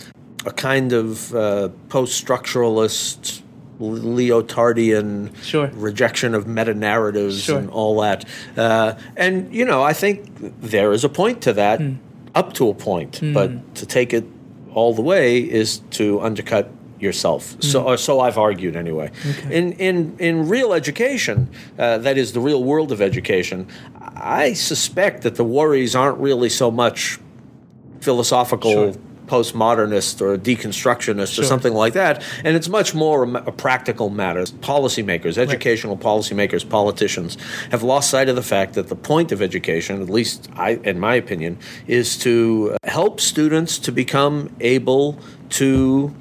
a 0.46 0.52
kind 0.52 0.94
of 0.94 1.36
uh, 1.36 1.70
post-structuralist, 1.90 3.42
Lyotardian 3.80 5.30
Sure. 5.44 5.70
rejection 5.76 6.34
of 6.34 6.48
meta 6.48 6.74
narratives 6.74 7.42
Sure. 7.44 7.60
and 7.60 7.70
all 7.70 8.00
that. 8.02 8.26
Uh, 8.58 8.94
and 9.16 9.54
you 9.54 9.66
know, 9.66 9.84
I 9.84 9.94
think 9.94 10.26
there 10.62 10.92
is 10.94 11.04
a 11.04 11.10
point 11.10 11.42
to 11.42 11.54
that, 11.54 11.80
Hmm. 11.80 11.94
up 12.34 12.54
to 12.54 12.70
a 12.70 12.74
point, 12.74 13.20
but 13.34 13.76
to 13.76 13.86
take 13.86 14.14
it 14.14 14.26
all 14.74 14.94
the 14.94 15.02
way 15.02 15.40
is 15.40 15.82
to 15.92 16.20
undercut 16.22 16.70
yourself. 17.00 17.56
So, 17.62 17.84
or 17.84 17.98
so 17.98 18.20
I've 18.20 18.38
argued 18.38 18.76
anyway. 18.76 19.12
In 19.50 19.74
in 19.74 20.16
in 20.20 20.48
real 20.50 20.74
education, 20.74 21.50
uh, 21.78 21.98
that 22.00 22.18
is 22.18 22.34
the 22.34 22.40
real 22.40 22.64
world 22.64 22.92
of 22.92 23.02
education. 23.02 23.68
I 24.16 24.54
suspect 24.54 25.24
that 25.24 25.36
the 25.36 25.44
worries 25.44 25.96
aren't 25.96 26.18
really 26.18 26.50
so 26.50 26.72
much 26.72 27.20
philosophical. 28.02 28.72
Sure. 28.72 28.94
Postmodernist 29.28 30.22
or 30.22 30.38
deconstructionist 30.38 31.34
Sure. 31.34 31.44
or 31.44 31.48
something 31.48 31.74
like 31.74 31.92
that, 31.92 32.24
and 32.46 32.56
it's 32.56 32.70
much 32.70 32.96
more 32.96 33.26
a, 33.26 33.52
practical 33.52 34.10
matter. 34.10 34.44
Policymakers, 34.44 35.38
educational 35.38 35.98
policymakers, 35.98 36.64
politicians 36.70 37.36
have 37.70 37.84
lost 37.84 38.10
sight 38.10 38.30
of 38.30 38.38
the 38.38 38.42
fact 38.42 38.76
that 38.76 38.88
the 38.88 38.96
point 38.96 39.34
of 39.34 39.42
education, 39.42 40.02
at 40.02 40.10
least 40.10 40.50
I, 40.56 40.80
in 40.82 40.98
my 40.98 41.16
opinion, 41.16 41.58
is 41.88 42.18
to 42.20 42.78
help 42.86 43.20
students 43.20 43.78
to 43.80 43.92
become 43.92 44.50
able 44.62 45.20
to 45.50 46.16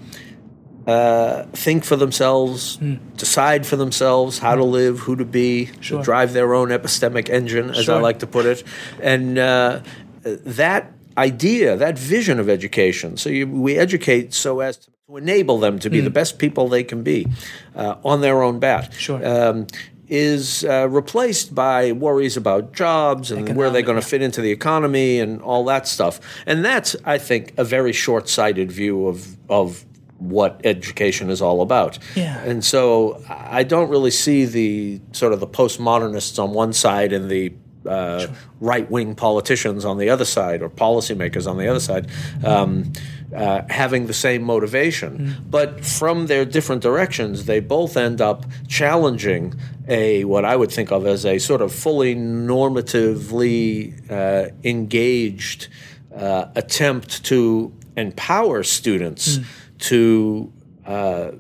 uh, 0.87 1.43
think 1.53 1.85
for 1.85 1.97
themselves, 1.97 2.79
decide 3.17 3.67
for 3.67 3.77
themselves 3.77 4.39
how 4.39 4.55
to 4.55 4.65
live, 4.65 5.01
who 5.01 5.17
to 5.17 5.25
be, 5.25 5.71
Sure. 5.81 6.03
drive 6.03 6.33
their 6.33 6.55
own 6.55 6.69
epistemic 6.69 7.29
engine, 7.29 7.71
as 7.71 7.89
I 7.89 7.99
like 8.01 8.21
to 8.21 8.27
put 8.27 8.47
it, 8.47 8.63
and 9.03 9.39
uh, 9.39 9.81
that 10.23 10.93
idea, 11.19 11.77
that 11.77 11.99
vision 11.99 12.39
of 12.39 12.49
education. 12.49 13.17
So 13.17 13.31
you, 13.31 13.47
we 13.47 13.77
educate 13.79 14.35
so 14.35 14.61
as 14.61 14.77
to 14.77 14.91
enable 15.17 15.59
them 15.59 15.79
to 15.79 15.91
be 15.91 16.01
the 16.01 16.11
best 16.11 16.39
people 16.39 16.69
they 16.69 16.85
can 16.85 17.03
be 17.03 17.27
uh, 17.75 17.97
on 18.05 18.21
their 18.21 18.43
own 18.43 18.59
bat. 18.59 18.93
Sure. 18.93 19.27
Um, 19.27 19.67
is 20.09 20.65
uh, 20.65 20.89
replaced 20.89 21.53
by 21.53 21.91
worries 21.91 22.37
about 22.37 22.73
jobs 22.73 23.33
and 23.33 23.57
where 23.57 23.71
they're 23.71 23.83
going 23.83 24.01
to 24.01 24.07
fit 24.07 24.23
into 24.23 24.41
the 24.41 24.53
economy 24.53 25.19
and 25.19 25.43
all 25.43 25.65
that 25.65 25.89
stuff. 25.89 26.21
And 26.47 26.65
that's, 26.65 26.95
I 27.05 27.19
think, 27.19 27.55
a 27.57 27.65
very 27.65 27.93
short-sighted 27.93 28.71
view 28.71 29.09
of 29.09 29.37
of 29.49 29.85
what 30.19 30.61
education 30.65 31.31
is 31.31 31.43
all 31.43 31.61
about. 31.61 31.99
Yeah. 32.15 32.39
And 32.43 32.65
so 32.65 33.23
I 33.29 33.65
don't 33.65 33.91
really 33.91 34.11
see 34.11 34.45
the 34.45 35.01
sort 35.13 35.33
of 35.33 35.41
the 35.41 35.47
postmodernists 35.47 36.43
on 36.43 36.53
one 36.53 36.73
side 36.73 37.13
and 37.13 37.31
the 37.31 37.53
uh, 37.87 38.27
right-wing 38.61 39.15
politicians 39.15 39.85
on 39.85 39.99
the 39.99 40.11
other 40.11 40.25
side 40.25 40.63
or 40.63 40.69
policymakers 40.69 41.49
on 41.49 41.57
the 41.57 41.69
other 41.69 41.79
side 41.81 42.11
um, 42.45 42.93
uh, 43.35 43.63
having 43.69 44.07
the 44.07 44.13
same 44.13 44.43
motivation. 44.43 45.37
But 45.49 45.85
from 45.85 46.27
their 46.27 46.45
different 46.45 46.83
directions, 46.83 47.45
they 47.45 47.61
both 47.61 47.97
end 47.97 48.21
up 48.21 48.45
challenging 48.69 49.55
a 49.89 50.25
what 50.25 50.45
I 50.45 50.57
would 50.57 50.73
think 50.73 50.91
of 50.91 51.07
as 51.07 51.25
a 51.25 51.39
sort 51.39 51.63
of 51.63 51.73
fully 51.73 52.17
normatively 52.17 54.11
uh, 54.11 54.51
engaged 54.65 55.69
uh, 56.15 56.47
attempt 56.57 57.25
to 57.25 57.73
empower 57.97 58.63
students 58.63 59.39
to 59.79 60.53
uh, 60.85 61.31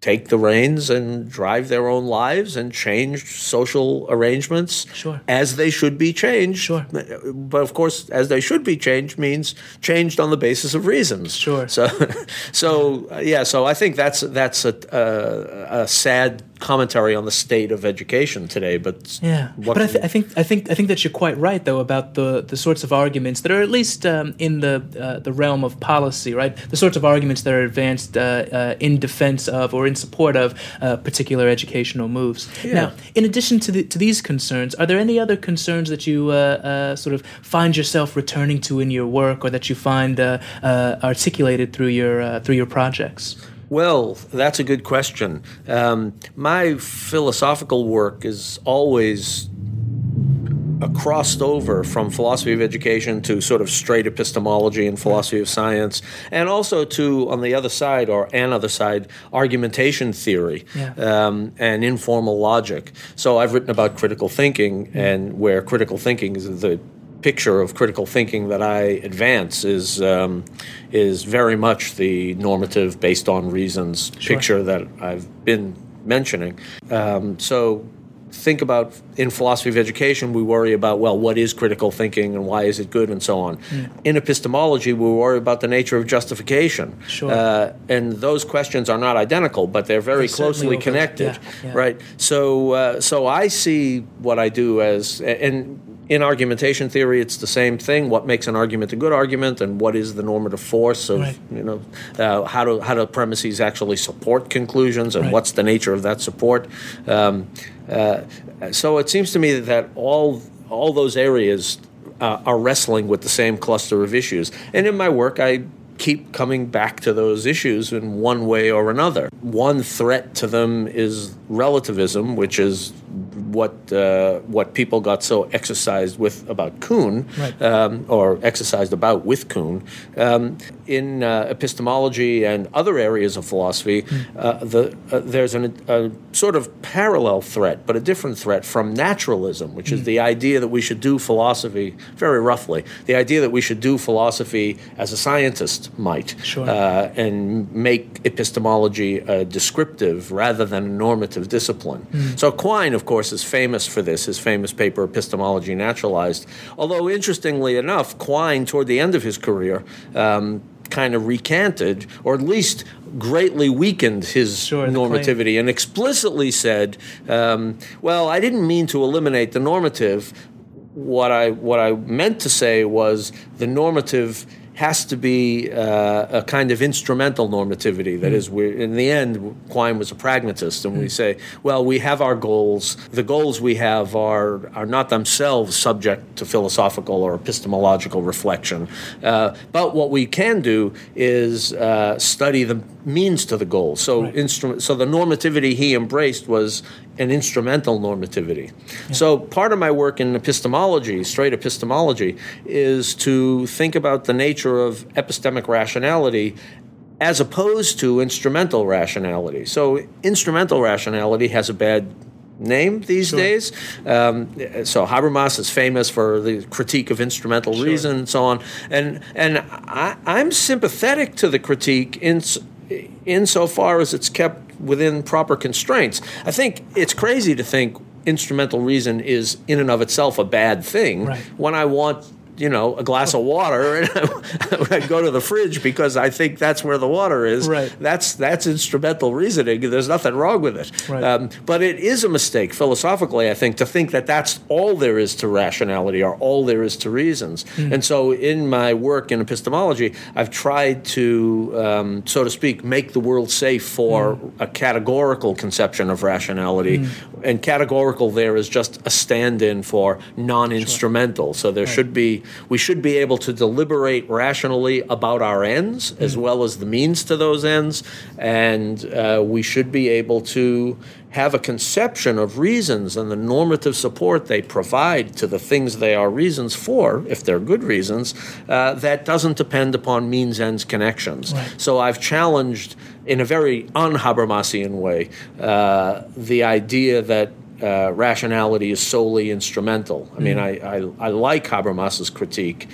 take 0.00 0.28
the 0.28 0.38
reins 0.38 0.90
and 0.90 1.28
drive 1.28 1.68
their 1.68 1.88
own 1.88 2.06
lives 2.06 2.56
and 2.56 2.72
change 2.72 3.24
social 3.36 4.06
arrangements 4.08 4.86
Sure. 4.94 5.20
as 5.26 5.56
they 5.56 5.70
should 5.70 5.98
be 5.98 6.12
changed. 6.12 6.60
Sure. 6.60 6.86
But 7.34 7.62
of 7.62 7.74
course, 7.74 8.08
as 8.10 8.28
they 8.28 8.40
should 8.40 8.62
be 8.62 8.76
changed 8.76 9.18
means 9.18 9.56
changed 9.80 10.20
on 10.20 10.30
the 10.30 10.36
basis 10.36 10.72
of 10.74 10.86
reasons. 10.86 11.34
Sure. 11.34 11.66
So, 11.66 11.88
so 12.52 13.08
uh, 13.10 13.18
yeah. 13.18 13.42
So 13.42 13.66
I 13.66 13.74
think 13.74 13.96
that's 13.96 14.20
that's 14.20 14.64
a, 14.64 14.76
a, 14.92 15.82
a 15.82 15.88
sad 15.88 16.47
commentary 16.58 17.14
on 17.14 17.24
the 17.24 17.30
state 17.30 17.72
of 17.72 17.84
education 17.84 18.48
today. 18.48 18.76
But 18.78 19.18
Yeah, 19.22 19.52
what 19.56 19.74
but 19.74 19.82
I, 19.82 19.86
th- 19.86 20.04
I 20.04 20.08
think 20.08 20.26
I 20.36 20.42
think 20.42 20.70
I 20.70 20.74
think 20.74 20.88
that 20.88 21.04
you're 21.04 21.12
quite 21.12 21.38
right 21.38 21.64
though 21.64 21.80
about 21.80 22.14
the, 22.14 22.42
the 22.42 22.56
sorts 22.56 22.84
of 22.84 22.92
arguments 22.92 23.40
that 23.42 23.52
are 23.52 23.62
at 23.62 23.70
least 23.70 24.04
um, 24.06 24.34
in 24.38 24.60
the 24.60 24.82
uh, 25.00 25.18
the 25.20 25.32
realm 25.32 25.64
of 25.64 25.78
policy, 25.80 26.34
right? 26.34 26.56
The 26.70 26.76
sorts 26.76 26.96
of 26.96 27.04
arguments 27.04 27.42
that 27.42 27.54
are 27.54 27.62
advanced 27.62 28.16
uh, 28.16 28.20
uh, 28.20 28.74
in 28.80 28.98
defense 28.98 29.48
of 29.48 29.74
or 29.74 29.86
in 29.86 29.94
support 29.94 30.36
of 30.36 30.54
uh, 30.80 30.96
particular 30.96 31.48
educational 31.48 32.08
moves. 32.08 32.48
Now, 32.64 32.92
in 33.14 33.24
addition 33.24 33.60
to 33.60 33.72
the, 33.72 33.84
to 33.84 33.98
these 33.98 34.20
concerns, 34.22 34.74
are 34.74 34.86
there 34.86 34.98
any 34.98 35.18
other 35.18 35.36
concerns 35.36 35.88
that 35.90 36.06
you 36.06 36.30
uh, 36.30 36.34
uh, 36.34 36.96
sort 36.96 37.14
of 37.14 37.22
find 37.42 37.76
yourself 37.76 38.16
returning 38.16 38.60
to 38.62 38.80
in 38.80 38.90
your 38.90 39.06
work, 39.06 39.44
or 39.44 39.50
that 39.50 39.68
you 39.68 39.74
find 39.74 40.20
uh, 40.20 40.38
uh, 40.62 40.96
articulated 41.02 41.72
through 41.72 41.88
your 41.88 42.20
uh, 42.20 42.40
through 42.40 42.56
your 42.56 42.66
projects? 42.66 43.36
Well, 43.70 44.14
that's 44.32 44.58
a 44.58 44.64
good 44.64 44.82
question. 44.82 45.42
Um, 45.66 46.14
my 46.36 46.74
philosophical 46.76 47.86
work 47.86 48.24
is 48.24 48.58
always 48.64 49.48
uh, 50.80 50.88
crossed 50.90 51.42
over 51.42 51.82
from 51.84 52.08
philosophy 52.08 52.52
of 52.52 52.62
education 52.62 53.20
to 53.22 53.40
sort 53.40 53.60
of 53.60 53.68
straight 53.68 54.06
epistemology 54.06 54.86
and 54.86 54.98
philosophy 54.98 55.40
of 55.40 55.48
science, 55.48 56.00
and 56.30 56.48
also 56.48 56.84
to, 56.84 57.28
on 57.30 57.42
the 57.42 57.52
other 57.54 57.68
side, 57.68 58.08
or 58.08 58.28
an 58.32 58.52
other 58.52 58.68
side, 58.68 59.08
argumentation 59.32 60.12
theory 60.12 60.64
Yeah. 60.74 60.94
um, 60.96 61.52
and 61.58 61.84
informal 61.84 62.38
logic. 62.38 62.92
So 63.16 63.38
I've 63.38 63.52
written 63.54 63.70
about 63.70 63.96
critical 63.98 64.28
thinking, 64.28 64.90
and 64.94 65.38
where 65.38 65.60
critical 65.62 65.98
thinking 65.98 66.36
is 66.36 66.60
the 66.60 66.78
picture 67.22 67.60
of 67.60 67.74
critical 67.74 68.06
thinking 68.06 68.48
that 68.48 68.62
I 68.62 68.80
advance 69.02 69.64
is 69.64 70.00
um, 70.00 70.44
is 70.92 71.24
very 71.24 71.56
much 71.56 71.96
the 71.96 72.34
normative, 72.34 73.00
based 73.00 73.28
on 73.28 73.50
reasons 73.50 74.10
picture 74.10 74.62
that 74.62 74.86
I've 75.00 75.44
been 75.44 75.74
mentioning. 76.04 76.58
Um, 76.90 77.38
so 77.38 77.84
think 78.30 78.60
about 78.62 78.92
in 79.16 79.30
philosophy 79.30 79.70
of 79.70 79.76
education 79.78 80.34
we 80.34 80.42
worry 80.42 80.74
about 80.74 80.98
well 81.00 81.18
what 81.18 81.38
is 81.38 81.54
critical 81.54 81.90
thinking 81.90 82.34
and 82.34 82.44
why 82.46 82.62
is 82.64 82.78
it 82.78 82.90
good 82.90 83.08
and 83.08 83.22
so 83.22 83.40
on 83.40 83.58
in 84.04 84.18
epistemology 84.18 84.92
we 84.92 85.10
worry 85.10 85.38
about 85.38 85.60
the 85.62 85.66
nature 85.66 85.96
of 85.96 86.06
justification 86.06 86.94
Sure. 87.08 87.32
uh, 87.32 87.72
and 87.88 88.12
those 88.12 88.44
questions 88.44 88.90
are 88.90 88.98
not 88.98 89.16
identical 89.16 89.66
but 89.66 89.86
they're 89.86 90.02
very 90.02 90.24
They 90.24 90.26
certainly 90.28 90.76
closely 90.76 90.78
connected 90.78 91.36
yeah, 91.36 91.70
yeah. 91.70 91.72
right 91.72 92.00
so 92.18 92.72
uh, 92.72 93.00
so 93.00 93.26
I 93.26 93.48
see 93.48 94.00
what 94.18 94.38
I 94.38 94.50
do 94.50 94.82
as 94.82 95.22
and 95.22 95.80
in 96.08 96.22
argumentation 96.22 96.88
theory 96.88 97.20
it's 97.20 97.36
the 97.36 97.46
same 97.46 97.76
thing 97.78 98.08
what 98.08 98.26
makes 98.26 98.46
an 98.46 98.56
argument 98.56 98.92
a 98.92 98.96
good 98.96 99.12
argument 99.12 99.60
and 99.60 99.80
what 99.80 99.94
is 99.94 100.14
the 100.14 100.22
normative 100.22 100.60
force 100.60 101.10
of 101.10 101.20
Right. 101.20 101.38
you 101.52 101.62
know 101.62 101.82
uh, 102.18 102.44
how 102.44 102.64
do 102.64 102.80
how 102.80 102.94
do 102.94 103.06
premises 103.06 103.60
actually 103.60 103.96
support 103.96 104.48
conclusions 104.50 105.14
and 105.14 105.26
Right. 105.26 105.32
what's 105.32 105.52
the 105.52 105.62
nature 105.62 105.92
of 105.92 106.02
that 106.02 106.20
support 106.20 106.66
um, 107.06 107.48
uh, 107.90 108.22
so 108.72 108.98
it 108.98 109.08
seems 109.10 109.32
to 109.32 109.38
me 109.38 109.60
that 109.60 109.88
all 109.94 110.42
all 110.70 110.92
those 110.92 111.16
areas 111.16 111.78
uh, 112.20 112.40
are 112.46 112.58
wrestling 112.58 113.06
with 113.08 113.22
the 113.22 113.28
same 113.28 113.56
cluster 113.58 114.02
of 114.02 114.14
issues 114.14 114.50
and 114.72 114.86
in 114.86 114.96
my 114.96 115.08
work 115.08 115.38
I 115.40 115.64
keep 115.98 116.32
coming 116.32 116.66
back 116.66 117.00
to 117.00 117.12
those 117.12 117.44
issues 117.44 117.92
in 117.92 118.20
one 118.20 118.46
way 118.46 118.70
or 118.70 118.88
another 118.90 119.28
one 119.42 119.82
threat 119.82 120.34
to 120.36 120.46
them 120.46 120.86
is 120.86 121.34
relativism 121.48 122.36
which 122.36 122.58
is 122.58 122.92
what 123.52 123.92
uh, 123.92 124.38
what 124.40 124.74
people 124.74 125.00
got 125.00 125.22
so 125.22 125.44
exercised 125.52 126.18
with 126.18 126.48
about 126.50 126.80
Kuhn, 126.80 127.26
Right. 127.38 127.62
um, 127.62 128.04
or 128.08 128.38
exercised 128.42 128.92
about 128.92 129.24
with 129.24 129.48
Kuhn. 129.48 129.82
Um, 130.16 130.58
in 130.86 131.22
uh, 131.22 131.46
epistemology 131.50 132.44
and 132.44 132.68
other 132.74 132.98
areas 132.98 133.36
of 133.36 133.44
philosophy, 133.44 134.04
uh, 134.36 134.64
the, 134.64 134.96
uh, 135.12 135.18
there's 135.20 135.54
an, 135.54 135.74
a 135.88 136.10
sort 136.32 136.56
of 136.56 136.70
parallel 136.82 137.40
threat, 137.42 137.86
but 137.86 137.94
a 137.96 138.00
different 138.00 138.38
threat 138.38 138.64
from 138.64 138.94
naturalism, 138.94 139.74
which 139.74 139.92
is 139.92 140.04
the 140.04 140.18
idea 140.18 140.60
that 140.60 140.68
we 140.68 140.80
should 140.80 141.00
do 141.00 141.18
philosophy, 141.18 141.94
very 142.16 142.40
roughly, 142.40 142.84
the 143.06 143.14
idea 143.14 143.40
that 143.40 143.50
we 143.52 143.60
should 143.60 143.80
do 143.80 143.98
philosophy 143.98 144.78
as 144.96 145.12
a 145.12 145.16
scientist 145.16 145.90
might, 145.98 146.34
Sure. 146.42 146.68
uh, 146.68 147.12
and 147.16 147.70
make 147.72 148.20
epistemology 148.24 149.18
a 149.18 149.44
descriptive 149.44 150.32
rather 150.32 150.64
than 150.64 150.84
a 150.84 150.88
normative 150.88 151.48
discipline. 151.48 152.06
So 152.36 152.50
Quine, 152.50 152.94
of 152.98 153.06
course, 153.06 153.32
is 153.32 153.44
famous 153.44 153.86
for 153.86 154.02
this, 154.02 154.24
his 154.24 154.40
famous 154.40 154.72
paper, 154.72 155.04
Epistemology 155.04 155.74
Naturalized. 155.76 156.46
Although, 156.76 157.08
interestingly 157.08 157.76
enough, 157.76 158.18
Quine, 158.18 158.66
toward 158.66 158.88
the 158.88 158.98
end 158.98 159.14
of 159.14 159.22
his 159.22 159.38
career, 159.38 159.84
um, 160.16 160.60
kind 160.90 161.14
of 161.14 161.28
recanted, 161.28 162.06
or 162.24 162.34
at 162.34 162.42
least 162.42 162.84
greatly 163.16 163.68
weakened 163.68 164.24
his 164.24 164.64
Sure, 164.64 164.86
the 164.86 164.92
claim. 164.92 165.10
normativity 165.10 165.60
and 165.60 165.68
explicitly 165.68 166.50
said, 166.50 166.96
um, 167.28 167.78
well, 168.02 168.28
I 168.28 168.40
didn't 168.40 168.66
mean 168.66 168.88
to 168.88 169.04
eliminate 169.04 169.52
the 169.52 169.60
normative. 169.60 170.32
What 170.94 171.30
I, 171.30 171.52
what 171.52 171.78
I 171.78 171.92
meant 171.92 172.40
to 172.40 172.48
say 172.48 172.84
was 172.84 173.30
the 173.58 173.66
normative 173.68 174.44
has 174.78 175.04
to 175.04 175.16
be 175.16 175.68
uh, 175.72 176.38
a 176.38 176.42
kind 176.44 176.70
of 176.70 176.80
instrumental 176.80 177.48
normativity. 177.48 178.20
That 178.20 178.32
is, 178.32 178.48
we're, 178.48 178.72
in 178.72 178.94
the 178.94 179.10
end, 179.10 179.56
Quine 179.70 179.98
was 179.98 180.12
a 180.12 180.14
pragmatist, 180.14 180.84
and 180.84 180.96
we 180.96 181.08
say, 181.08 181.38
well, 181.64 181.84
we 181.84 181.98
have 181.98 182.22
our 182.22 182.36
goals. 182.36 182.96
The 183.10 183.24
goals 183.24 183.60
we 183.60 183.74
have 183.74 184.14
are 184.14 184.68
are 184.76 184.86
not 184.86 185.08
themselves 185.08 185.74
subject 185.74 186.36
to 186.36 186.44
philosophical 186.44 187.24
or 187.24 187.34
epistemological 187.34 188.22
reflection. 188.22 188.86
Uh, 189.20 189.56
but 189.72 189.96
what 189.96 190.10
we 190.10 190.26
can 190.26 190.60
do 190.60 190.94
is 191.16 191.72
uh, 191.72 192.16
study 192.20 192.62
the 192.62 192.80
means 193.04 193.44
to 193.46 193.56
the 193.56 193.64
goal. 193.64 193.96
So, 193.96 194.26
instrument. 194.26 194.82
So 194.82 194.94
the 194.94 195.06
normativity 195.06 195.74
he 195.74 195.94
embraced 195.94 196.46
was 196.46 196.84
an 197.18 197.30
instrumental 197.30 197.98
normativity. 198.00 198.72
So 199.12 199.38
part 199.38 199.72
of 199.72 199.78
my 199.78 199.90
work 199.90 200.20
in 200.20 200.36
epistemology, 200.36 201.24
straight 201.24 201.52
epistemology, 201.52 202.36
is 202.64 203.14
to 203.16 203.66
think 203.66 203.94
about 203.94 204.24
the 204.24 204.32
nature 204.32 204.80
of 204.80 205.08
epistemic 205.14 205.68
rationality 205.68 206.54
as 207.20 207.40
opposed 207.40 207.98
to 207.98 208.20
instrumental 208.20 208.86
rationality. 208.86 209.64
So 209.64 210.06
instrumental 210.22 210.80
rationality 210.80 211.48
has 211.48 211.68
a 211.68 211.74
bad 211.74 212.14
name 212.60 213.00
these 213.02 213.30
days. 213.30 213.72
Um, 214.04 214.54
so 214.84 215.06
Habermas 215.06 215.58
is 215.58 215.70
famous 215.70 216.10
for 216.10 216.40
the 216.40 216.64
critique 216.64 217.10
of 217.10 217.20
instrumental 217.20 217.74
reason 217.74 218.16
and 218.18 218.28
so 218.28 218.44
on. 218.44 218.60
And 218.90 219.20
and 219.34 219.58
I, 219.58 220.16
I'm 220.26 220.52
sympathetic 220.52 221.36
to 221.36 221.48
the 221.48 221.58
critique 221.58 222.16
in 222.18 222.42
insofar 223.26 224.00
as 224.00 224.14
it's 224.14 224.28
kept 224.28 224.67
within 224.80 225.22
proper 225.22 225.56
constraints. 225.56 226.20
I 226.44 226.50
think 226.50 226.84
it's 226.96 227.14
crazy 227.14 227.54
to 227.54 227.64
think 227.64 227.96
instrumental 228.26 228.80
reason 228.80 229.20
is 229.20 229.56
in 229.66 229.80
and 229.80 229.90
of 229.90 230.00
itself 230.02 230.38
a 230.38 230.44
bad 230.44 230.84
thing 230.84 231.24
Right. 231.24 231.40
when 231.56 231.74
I 231.74 231.84
want 231.86 232.24
you 232.58 232.68
know, 232.68 232.96
a 232.96 233.04
glass 233.04 233.34
of 233.34 233.42
water 233.42 233.96
and 233.96 234.10
I 234.92 235.06
go 235.06 235.22
to 235.22 235.30
the 235.30 235.40
fridge 235.40 235.82
because 235.82 236.16
I 236.16 236.30
think 236.30 236.58
that's 236.58 236.82
where 236.82 236.98
the 236.98 237.08
water 237.08 237.46
is. 237.46 237.68
Right. 237.68 237.94
That's 238.00 238.34
that's 238.34 238.66
instrumental 238.66 239.34
reasoning. 239.34 239.80
There's 239.80 240.08
nothing 240.08 240.34
wrong 240.34 240.60
with 240.60 240.76
it. 240.76 241.08
Right. 241.08 241.22
Um, 241.22 241.50
but 241.64 241.82
it 241.82 241.98
is 241.98 242.24
a 242.24 242.28
mistake 242.28 242.74
philosophically, 242.74 243.50
I 243.50 243.54
think, 243.54 243.76
to 243.76 243.86
think 243.86 244.10
that 244.10 244.26
that's 244.26 244.60
all 244.68 244.96
there 244.96 245.18
is 245.18 245.34
to 245.36 245.48
rationality 245.48 246.22
or 246.22 246.36
all 246.36 246.64
there 246.64 246.82
is 246.82 246.96
to 246.98 247.10
reasons. 247.10 247.64
And 247.76 248.04
so, 248.04 248.32
in 248.32 248.68
my 248.68 248.94
work 248.94 249.30
in 249.32 249.40
epistemology, 249.40 250.14
I've 250.34 250.50
tried 250.50 251.04
to, 251.06 251.72
um, 251.76 252.26
so 252.26 252.44
to 252.44 252.50
speak, 252.50 252.84
make 252.84 253.12
the 253.12 253.20
world 253.20 253.50
safe 253.50 253.86
for 253.86 254.38
a 254.58 254.66
categorical 254.66 255.54
conception 255.54 256.10
of 256.10 256.22
rationality. 256.22 257.06
And 257.42 257.62
categorical 257.62 258.30
there 258.30 258.56
is 258.56 258.68
just 258.68 259.00
a 259.06 259.10
stand-in 259.10 259.82
for 259.82 260.18
non-instrumental. 260.36 261.54
So 261.54 261.70
there 261.70 261.86
should 261.86 262.12
be 262.12 262.42
we 262.68 262.78
should 262.78 263.02
be 263.02 263.16
able 263.16 263.38
to 263.38 263.52
deliberate 263.52 264.28
rationally 264.28 265.00
about 265.02 265.42
our 265.42 265.64
ends 265.64 266.12
as 266.18 266.36
well 266.36 266.62
as 266.62 266.78
the 266.78 266.86
means 266.86 267.24
to 267.24 267.36
those 267.36 267.64
ends, 267.64 268.02
and 268.38 269.04
uh, 269.06 269.42
we 269.44 269.62
should 269.62 269.90
be 269.90 270.08
able 270.08 270.40
to 270.40 270.96
have 271.30 271.52
a 271.52 271.58
conception 271.58 272.38
of 272.38 272.58
reasons 272.58 273.16
and 273.16 273.30
the 273.30 273.36
normative 273.36 273.94
support 273.94 274.46
they 274.46 274.62
provide 274.62 275.36
to 275.36 275.46
the 275.46 275.58
things 275.58 275.98
they 275.98 276.14
are 276.14 276.30
reasons 276.30 276.74
for, 276.74 277.22
if 277.28 277.44
they're 277.44 277.58
good 277.58 277.82
reasons, 277.82 278.34
uh, 278.68 278.94
that 278.94 279.24
doesn't 279.26 279.56
depend 279.56 279.94
upon 279.94 280.30
means 280.30 280.58
ends 280.58 280.84
connections. 280.84 281.52
So 281.76 281.98
I've 281.98 282.20
challenged 282.20 282.96
in 283.26 283.40
a 283.40 283.44
very 283.44 283.88
un 283.94 284.14
Habermasian 284.14 284.92
way 284.92 285.28
uh, 285.60 286.22
the 286.34 286.62
idea 286.62 287.20
that 287.20 287.52
uh, 287.82 288.12
rationality 288.12 288.90
is 288.90 289.00
solely 289.00 289.50
instrumental. 289.50 290.30
I 290.36 290.40
mean, 290.40 290.58
I, 290.58 290.78
I, 290.78 290.96
I 291.18 291.28
like 291.28 291.66
Habermas's 291.66 292.30
critique 292.30 292.88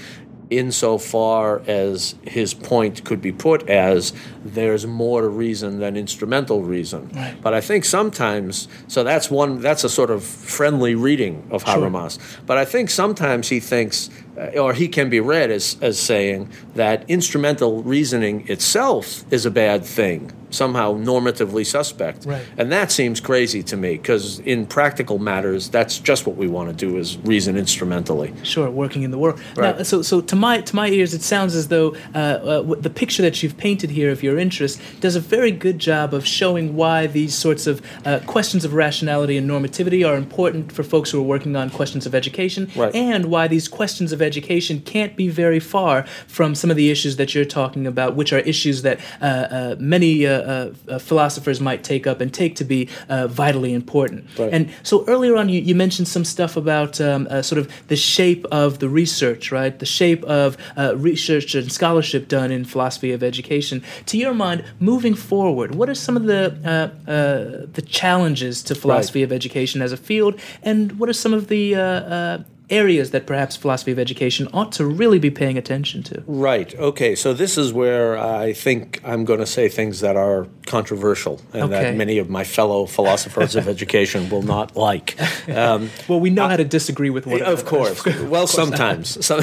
insofar 0.51 1.63
as 1.67 2.15
his 2.23 2.55
point 2.55 3.05
could 3.05 3.21
be 3.21 3.33
put 3.33 3.69
as 3.69 4.13
there's 4.45 4.87
more 4.87 5.23
to 5.23 5.29
reason 5.29 5.79
than 5.79 5.97
instrumental 5.97 6.63
reason. 6.63 7.09
Right. 7.15 7.37
But 7.43 7.55
I 7.55 7.61
think 7.61 7.85
sometimes, 7.85 8.69
so 8.89 9.03
that's 9.03 9.31
one, 9.31 9.61
that's 9.61 9.85
a 9.85 9.89
sort 9.89 10.11
of 10.11 10.23
friendly 10.23 10.95
reading 10.95 11.47
of 11.51 11.65
Habermas. 11.65 12.19
But 12.47 12.59
I 12.59 12.65
think 12.65 12.91
sometimes 12.91 13.49
he 13.49 13.59
thinks, 13.61 14.11
uh, 14.37 14.59
or 14.61 14.75
he 14.75 14.89
can 14.89 15.09
be 15.09 15.21
read 15.21 15.51
as, 15.51 15.77
as 15.81 15.99
saying 15.99 16.51
that 16.75 17.09
instrumental 17.09 17.83
reasoning 17.83 18.47
itself 18.49 19.25
is 19.33 19.47
a 19.47 19.51
bad 19.51 19.85
thing, 19.85 20.31
somehow 20.51 20.93
normatively 20.95 21.65
suspect. 21.65 22.27
Right. 22.27 22.45
And 22.59 22.71
that 22.73 22.91
seems 22.93 23.21
crazy 23.21 23.63
to 23.63 23.77
me 23.77 23.97
because 23.97 24.41
in 24.41 24.67
practical 24.67 25.19
matters, 25.19 25.71
that's 25.71 25.99
just 26.01 26.27
what 26.27 26.37
we 26.37 26.49
want 26.49 26.69
to 26.69 26.75
do 26.75 26.99
is 26.99 27.17
reason 27.19 27.57
instrumentally. 27.57 28.35
Sure, 28.43 28.69
working 28.71 29.03
in 29.05 29.11
the 29.11 29.19
world. 29.19 29.41
Now, 29.57 29.73
Right. 29.73 29.87
so, 29.87 30.03
so 30.03 30.21
to 30.21 30.37
my 30.37 30.61
to 30.61 30.77
my 30.77 30.89
ears, 30.89 31.15
it 31.15 31.23
sounds 31.23 31.55
as 31.55 31.69
though 31.69 31.95
uh, 32.15 32.19
uh, 32.19 32.75
the 32.81 32.91
picture 32.91 33.23
that 33.23 33.43
you've 33.43 33.57
painted 33.57 33.91
here 33.91 34.11
of 34.11 34.23
your 34.23 34.34
interest 34.39 34.81
does 35.01 35.17
a 35.17 35.21
very 35.21 35.51
good 35.51 35.79
job 35.79 36.15
of 36.15 36.27
showing 36.27 36.77
why 36.77 37.07
these 37.07 37.35
sorts 37.35 37.67
of 37.67 37.81
uh, 38.05 38.21
questions 38.27 38.65
of 38.65 38.75
rationality 38.75 39.37
and 39.37 39.49
normativity 39.49 40.07
are 40.07 40.17
important 40.17 40.73
for 40.73 40.83
folks 40.83 41.11
who 41.11 41.19
are 41.19 41.23
working 41.23 41.57
on 41.57 41.71
questions 41.71 42.07
of 42.07 42.15
education, 42.15 42.71
Right. 42.77 42.95
and 42.95 43.27
why 43.27 43.49
these 43.49 43.69
questions 43.69 44.13
of 44.13 44.21
education 44.23 44.81
can't 44.81 45.17
be 45.17 45.29
very 45.29 45.61
far 45.61 46.05
from 46.27 46.55
some 46.55 46.71
of 46.71 46.77
the 46.77 46.91
issues 46.91 47.17
that 47.17 47.35
you're 47.35 47.45
talking 47.45 47.87
about, 47.87 48.15
which 48.17 48.33
are 48.33 48.39
issues 48.41 48.83
that 48.83 48.99
uh, 49.21 49.25
uh, 49.25 49.77
many 49.79 50.27
uh, 50.27 50.33
uh, 50.33 50.73
uh, 50.89 50.99
philosophers 50.99 51.61
might 51.61 51.85
take 51.85 52.07
up 52.07 52.21
and 52.21 52.33
take 52.33 52.57
to 52.57 52.65
be 52.65 52.89
uh, 53.09 53.27
vitally 53.27 53.73
important. 53.73 54.27
Right. 54.39 54.53
And 54.53 54.71
so 54.83 55.05
earlier 55.07 55.37
on, 55.37 55.49
you, 55.49 55.61
you 55.61 55.75
mentioned 55.75 56.09
some 56.09 56.25
stuff 56.25 56.57
about 56.57 57.01
um, 57.01 57.27
uh, 57.31 57.43
sort 57.43 57.59
of 57.59 57.71
the 57.89 57.97
shape 57.97 58.45
of 58.51 58.79
the 58.79 58.89
research, 58.89 59.53
right? 59.53 59.79
The 59.79 59.87
shape 59.87 60.23
of 60.25 60.57
uh, 60.77 60.97
research 60.97 61.55
and 61.55 61.71
scholarship 61.73 62.29
done 62.29 62.51
in 62.51 62.65
philosophy 62.65 63.13
of 63.13 63.23
education. 63.23 63.83
To 64.07 64.19
your 64.25 64.35
mind, 64.47 64.65
moving 64.81 65.15
forward, 65.31 65.69
what 65.79 65.89
are 65.89 65.95
some 66.07 66.17
of 66.21 66.25
the 66.33 66.43
uh, 66.65 66.71
uh, 67.11 67.67
the 67.79 67.83
challenges 68.01 68.63
to 68.69 68.75
philosophy 68.75 69.23
of 69.27 69.31
education 69.41 69.83
as 69.87 69.93
a 69.93 69.97
field, 70.09 70.33
and 70.63 70.99
what 70.99 71.09
are 71.09 71.19
some 71.25 71.35
of 71.39 71.47
the 71.49 71.65
uh, 71.75 71.81
uh, 72.17 72.39
areas 72.71 73.11
that 73.11 73.27
perhaps 73.27 73.57
philosophy 73.57 73.93
of 73.93 73.99
education 73.99 74.49
ought 74.55 74.73
to 74.73 74.87
really 74.87 75.19
be 75.19 75.31
paying 75.31 75.59
attention 75.59 76.03
to? 76.03 76.23
Right. 76.27 76.75
Okay. 76.91 77.15
So 77.15 77.35
this 77.35 77.59
is 77.59 77.73
where 77.73 78.17
I 78.19 78.55
think 78.55 79.01
I'm 79.05 79.25
going 79.25 79.41
to 79.41 79.47
say 79.47 79.69
things 79.69 80.01
that 80.01 80.17
are 80.17 80.47
controversial 80.67 81.41
and 81.53 81.65
Okay. 81.65 81.83
that 81.83 81.97
many 81.97 82.17
of 82.19 82.29
my 82.31 82.45
fellow 82.45 82.87
philosophers 82.87 83.55
of 83.55 83.69
education 83.77 84.31
will 84.31 84.43
not 84.43 84.77
like. 84.77 85.09
Um, 85.49 85.91
Well, 86.09 86.21
we 86.21 86.31
know 86.31 86.49
how 86.49 86.57
to 86.57 86.65
disagree 86.65 87.11
with 87.11 87.27
one 87.27 87.43
of 87.43 87.65
course. 87.67 88.05
well, 88.35 88.47
sometimes. 88.47 89.25
So, 89.25 89.41